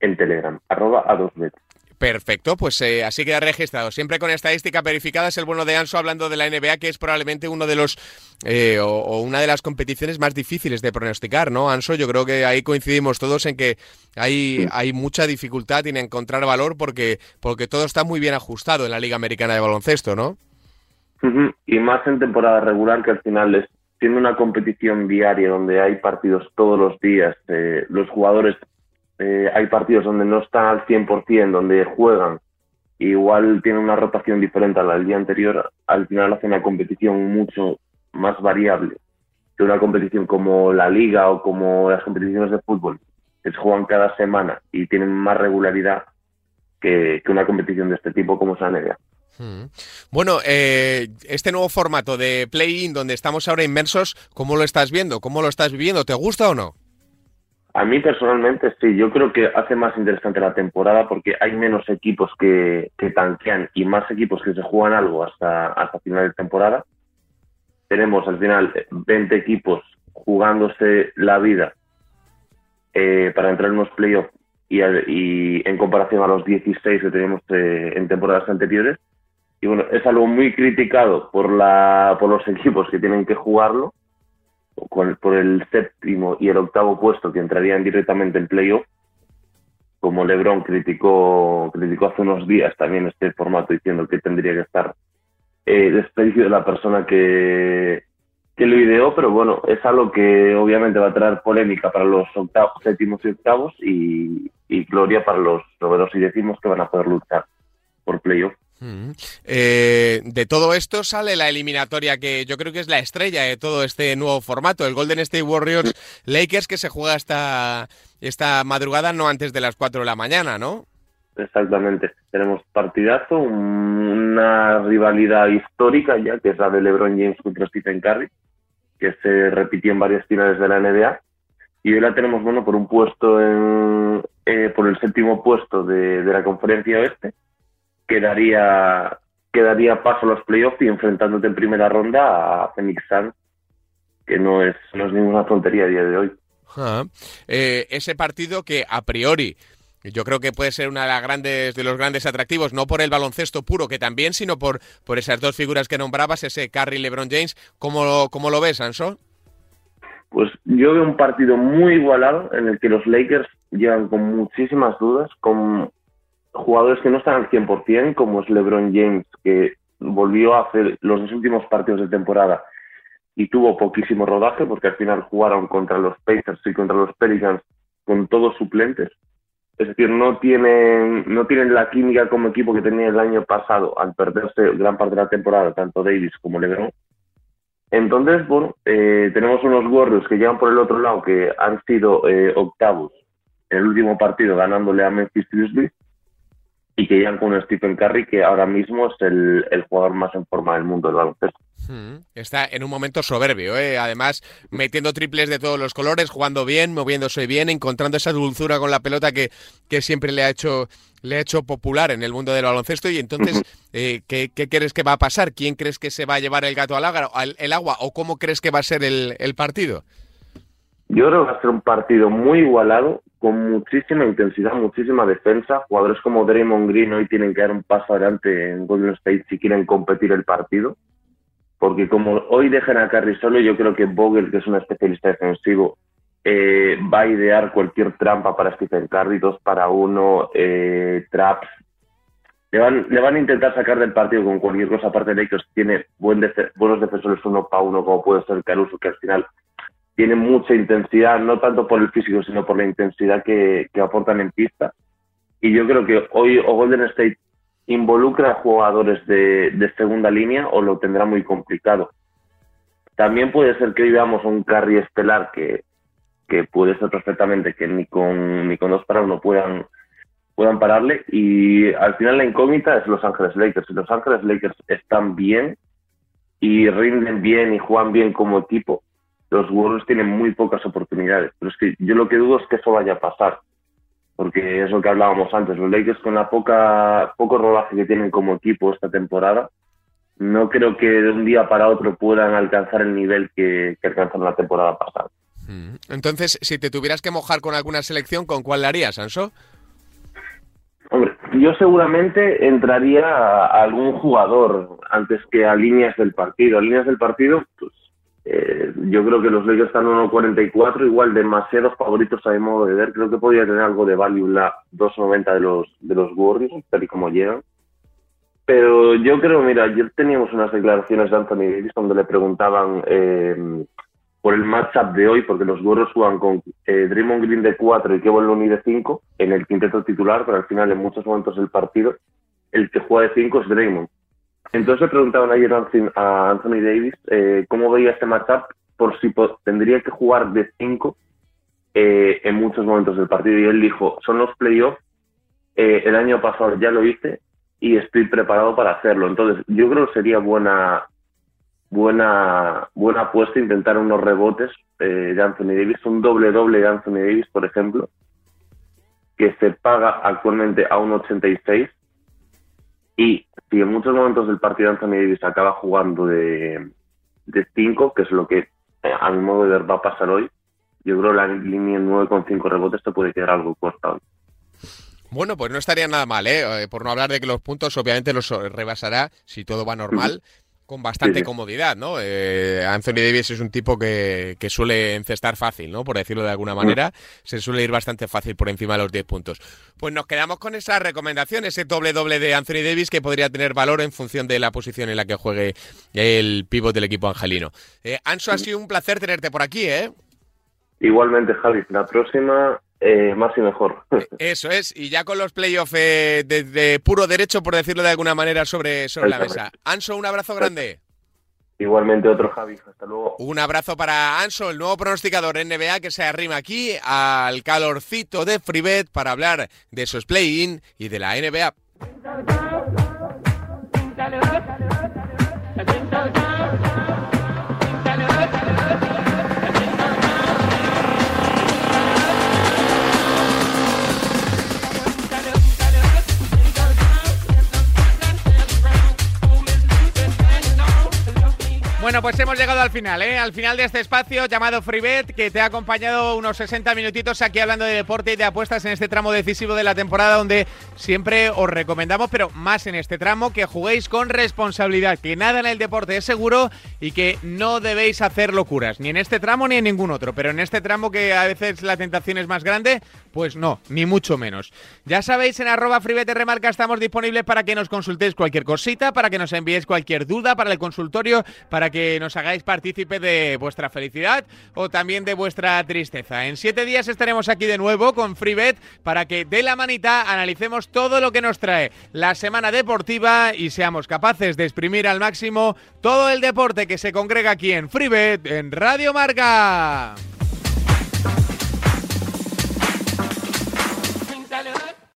[0.00, 1.63] en Telegram, arroba a dos bets.
[1.98, 3.90] Perfecto, pues eh, así queda registrado.
[3.90, 6.98] Siempre con estadística verificada es el bueno de Anso hablando de la NBA, que es
[6.98, 7.96] probablemente uno de los
[8.44, 11.94] eh, o, una de las competiciones más difíciles de pronosticar, ¿no, Anso?
[11.94, 13.76] Yo creo que ahí coincidimos todos en que
[14.16, 18.90] hay, hay mucha dificultad en encontrar valor porque, porque todo está muy bien ajustado en
[18.90, 20.36] la Liga Americana de Baloncesto, ¿no?
[21.66, 23.64] Y más en temporada regular, que al final es
[24.12, 28.56] una competición diaria donde hay partidos todos los días, eh, los jugadores,
[29.18, 32.40] eh, hay partidos donde no están al 100%, donde juegan,
[32.98, 37.32] igual tienen una rotación diferente a la del día anterior, al final hace una competición
[37.34, 37.78] mucho
[38.12, 38.96] más variable
[39.56, 42.98] que una competición como la liga o como las competiciones de fútbol,
[43.42, 46.04] que se juegan cada semana y tienen más regularidad
[46.80, 48.98] que, una competición de este tipo como es la NBA.
[49.38, 49.64] Mm.
[50.10, 55.20] Bueno, eh, este nuevo formato de play-in donde estamos ahora inmersos, ¿cómo lo estás viendo?
[55.20, 56.04] ¿Cómo lo estás viviendo?
[56.04, 56.74] ¿Te gusta o no?
[57.76, 61.88] A mí personalmente sí, yo creo que hace más interesante la temporada porque hay menos
[61.88, 66.34] equipos que, que tanquean y más equipos que se juegan algo hasta, hasta final de
[66.34, 66.84] temporada.
[67.88, 71.74] tenemos al final 20 equipos jugándose la vida
[72.94, 74.30] eh, para entrar en unos playoffs
[74.68, 78.98] y, y en comparación a los 16 que teníamos eh, en temporadas anteriores.
[79.60, 83.92] Y bueno, es algo muy criticado por, la, por los equipos que tienen que jugarlo,
[84.90, 88.84] con- por el séptimo y el octavo puesto que entrarían directamente en playoff,
[90.00, 94.94] como LeBron criticó, criticó hace unos días también este formato diciendo que tendría que estar
[95.66, 98.02] eh, despedido de la persona que,
[98.54, 102.28] que lo ideó, pero bueno, es algo que obviamente va a traer polémica para los
[102.36, 106.90] octavos, séptimos y octavos y, y gloria para los novenos y décimos que van a
[106.90, 107.46] poder luchar
[108.04, 108.52] por playoff.
[108.84, 109.12] Mm.
[109.44, 113.56] Eh, de todo esto sale la eliminatoria que yo creo que es la estrella de
[113.56, 115.94] todo este nuevo formato, el Golden State Warriors
[116.26, 117.88] Lakers que se juega esta,
[118.20, 120.84] esta madrugada no antes de las 4 de la mañana, ¿no?
[121.38, 122.12] Exactamente.
[122.30, 128.00] Tenemos partidazo, un- una rivalidad histórica ya, que es la de LeBron James contra Stephen
[128.02, 128.28] Curry,
[129.00, 131.20] que se repitió en varias finales de la NBA.
[131.82, 136.22] Y hoy la tenemos, bueno, por un puesto en, eh, por el séptimo puesto de
[136.24, 137.32] la conferencia oeste,
[138.06, 139.18] que daría,
[139.52, 143.34] que daría paso a los playoffs y enfrentándote en primera ronda a Phoenix Suns,
[144.26, 146.32] que no es, no es ninguna tontería a día de hoy.
[146.76, 147.04] Ah,
[147.46, 149.56] eh, ese partido que a priori
[150.02, 153.00] yo creo que puede ser una de las grandes de los grandes atractivos, no por
[153.00, 156.96] el baloncesto puro que también, sino por, por esas dos figuras que nombrabas, ese Curry
[156.96, 157.54] y LeBron James.
[157.78, 159.18] ¿Cómo, lo- cómo lo ves, Anso?
[160.28, 164.98] Pues yo veo un partido muy igualado en el que los Lakers llegan con muchísimas
[164.98, 165.90] dudas, con
[166.54, 171.20] jugadores que no están al 100%, como es LeBron James, que volvió a hacer los
[171.20, 172.62] dos últimos partidos de temporada
[173.36, 177.60] y tuvo poquísimo rodaje porque al final jugaron contra los Pacers y contra los Pelicans
[178.04, 179.10] con todos suplentes.
[179.76, 183.98] Es decir, no tienen, no tienen la química como equipo que tenía el año pasado
[183.98, 186.90] al perderse gran parte de la temporada, tanto Davis como LeBron.
[187.90, 192.28] Entonces, bueno, eh, tenemos unos Warriors que llegan por el otro lado, que han sido
[192.28, 193.12] eh, octavos
[193.70, 195.92] en el último partido ganándole a Memphis Grizzlies
[196.96, 200.34] y que llegan con un Stephen Curry que ahora mismo es el, el jugador más
[200.34, 201.58] en forma del mundo del baloncesto.
[201.88, 203.98] Mm, Está en un momento soberbio, ¿eh?
[203.98, 208.90] además metiendo triples de todos los colores, jugando bien, moviéndose bien, encontrando esa dulzura con
[208.90, 209.50] la pelota que,
[209.88, 210.88] que siempre le ha hecho
[211.20, 213.08] le ha hecho popular en el mundo del baloncesto.
[213.10, 213.62] Y entonces,
[213.94, 215.52] eh, ¿qué, qué crees que va a pasar?
[215.54, 218.12] ¿Quién crees que se va a llevar el gato al agua, al- el agua o
[218.12, 220.04] cómo crees que va a ser el, el partido?
[221.08, 225.80] Yo creo que va a ser un partido muy igualado, con muchísima intensidad, muchísima defensa.
[225.86, 229.58] Jugadores como Draymond Green hoy tienen que dar un paso adelante en Golden State si
[229.58, 230.96] quieren competir el partido.
[231.78, 235.28] Porque como hoy dejan a Curry solo, yo creo que Vogel, que es un especialista
[235.28, 235.98] defensivo,
[236.42, 241.68] eh, va a idear cualquier trampa para Stephen Curry, dos para uno, eh, traps.
[242.72, 245.08] Le van, le van a intentar sacar del partido con cualquier cosa.
[245.08, 249.08] Aparte Lakers tiene buen defe- buenos defensores uno para uno, como puede ser Caruso, que
[249.08, 249.46] al final
[250.14, 254.40] tiene mucha intensidad, no tanto por el físico, sino por la intensidad que, que aportan
[254.40, 254.92] en pista.
[255.60, 257.38] Y yo creo que hoy o Golden State
[257.86, 262.10] involucra a jugadores de, de segunda línea o lo tendrá muy complicado.
[263.16, 265.84] También puede ser que hoy veamos un carry estelar que,
[266.48, 269.86] que puede ser perfectamente que ni con, ni con dos para uno puedan,
[270.54, 271.24] puedan pararle.
[271.28, 273.88] Y al final la incógnita es Los Ángeles Lakers.
[273.90, 275.76] Los Ángeles Lakers están bien
[276.60, 279.02] y rinden bien y juegan bien como equipo,
[279.50, 281.52] los Warriors tienen muy pocas oportunidades.
[281.58, 283.60] Pero es que yo lo que dudo es que eso vaya a pasar.
[284.36, 285.78] Porque es lo que hablábamos antes.
[285.78, 289.70] Los Lakers con la poca, poco rodaje que tienen como equipo esta temporada,
[290.38, 294.44] no creo que de un día para otro puedan alcanzar el nivel que, que alcanzaron
[294.44, 295.30] la temporada pasada.
[295.68, 295.94] Mm.
[296.08, 299.52] Entonces, si te tuvieras que mojar con alguna selección, ¿con cuál la harías, Anso?
[301.10, 306.78] Hombre, yo seguramente entraría a, a algún jugador antes que a líneas del partido.
[306.78, 307.92] A líneas del partido, pues
[308.44, 312.94] eh, yo creo que los Lakers están 1.44, igual demasiados favoritos a mi modo de
[312.94, 313.12] ver.
[313.12, 317.02] Creo que podría tener algo de value la 2.90 de los, de los Warriors, tal
[317.02, 317.62] y como llegan.
[318.66, 323.84] Pero yo creo, mira, ayer teníamos unas declaraciones de Anthony Davis donde le preguntaban eh,
[324.40, 328.14] por el matchup de hoy, porque los Warriors juegan con eh, Draymond Green de 4
[328.14, 331.56] y Kevin Looney de 5 en el quinteto titular, pero al final en muchos momentos
[331.56, 332.14] del partido
[332.72, 334.08] el que juega de 5 es Draymond.
[334.74, 338.64] Entonces le preguntaban ayer a Anthony- Davis eh, cómo veía este matchup
[338.96, 341.16] por si tendría que jugar de 5
[341.94, 343.56] eh, en muchos momentos del partido.
[343.56, 344.98] Y él dijo, son los playoffs,
[345.76, 347.40] eh, el año pasado ya lo hice
[347.78, 349.28] y estoy preparado para hacerlo.
[349.28, 351.04] Entonces yo creo que sería buena
[351.90, 357.20] buena buena apuesta intentar unos rebotes eh, de Anthony Davis, un doble doble de Anthony
[357.20, 358.08] Davis, por ejemplo,
[359.36, 361.88] que se paga actualmente a 1.86
[363.16, 366.90] y si en muchos momentos del partido Anthony Davis acaba jugando de,
[367.46, 370.30] de 5, que es lo que eh, a mi modo de ver va a pasar
[370.30, 370.48] hoy.
[371.04, 374.20] Yo creo que la línea en 9,5 rebotes te puede quedar algo corta hoy.
[375.30, 376.84] Bueno, pues no estaría nada mal, ¿eh?
[376.84, 380.42] Eh, Por no hablar de que los puntos obviamente los rebasará si todo va normal.
[380.86, 381.44] Con bastante Sí, sí.
[381.44, 382.16] comodidad, ¿no?
[382.20, 386.04] Eh, Anthony Davis es un tipo que, que suele encestar fácil, ¿no?
[386.04, 387.10] Por decirlo de alguna manera,
[387.42, 389.58] se suele ir bastante fácil por encima de los 10 puntos.
[389.96, 393.72] Pues nos quedamos con esa recomendación, ese doble doble de Anthony Davis que podría tener
[393.72, 395.74] valor en función de la posición en la que juegue
[396.12, 397.72] el pívot del equipo angelino.
[398.02, 400.12] Eh, Anso, ha sido un placer tenerte por aquí, ¿eh?
[401.00, 404.06] Igualmente, Javi, la próxima eh, más y mejor.
[404.38, 408.08] Eso es, y ya con los playoffs eh, de, de puro derecho, por decirlo de
[408.08, 409.70] alguna manera, sobre, sobre la mesa.
[409.84, 411.00] Anso, un abrazo grande.
[411.78, 413.36] Igualmente otro Javi, hasta luego.
[413.40, 418.58] Un abrazo para Anso, el nuevo pronosticador NBA que se arrima aquí al calorcito de
[418.58, 421.74] Freebet para hablar de esos play-in y de la NBA.
[442.04, 443.38] Bueno, pues hemos llegado al final, ¿eh?
[443.38, 447.60] Al final de este espacio llamado FreeBet, que te ha acompañado unos 60 minutitos aquí
[447.60, 451.48] hablando de deporte y de apuestas en este tramo decisivo de la temporada, donde siempre
[451.48, 455.78] os recomendamos, pero más en este tramo, que juguéis con responsabilidad, que nada en el
[455.78, 459.84] deporte es seguro y que no debéis hacer locuras, ni en este tramo ni en
[459.84, 463.00] ningún otro, pero en este tramo que a veces la tentación es más grande,
[463.32, 464.74] pues no, ni mucho menos.
[465.06, 469.30] Ya sabéis, en arroba FreeBet Remarca estamos disponibles para que nos consultéis cualquier cosita, para
[469.30, 473.88] que nos enviéis cualquier duda para el consultorio, para que nos hagáis partícipe de vuestra
[473.88, 476.46] felicidad o también de vuestra tristeza.
[476.46, 480.88] En siete días estaremos aquí de nuevo con FreeBet para que de la manita analicemos
[480.88, 485.76] todo lo que nos trae la semana deportiva y seamos capaces de exprimir al máximo
[486.00, 490.16] todo el deporte que se congrega aquí en FreeBet en Radio Marca.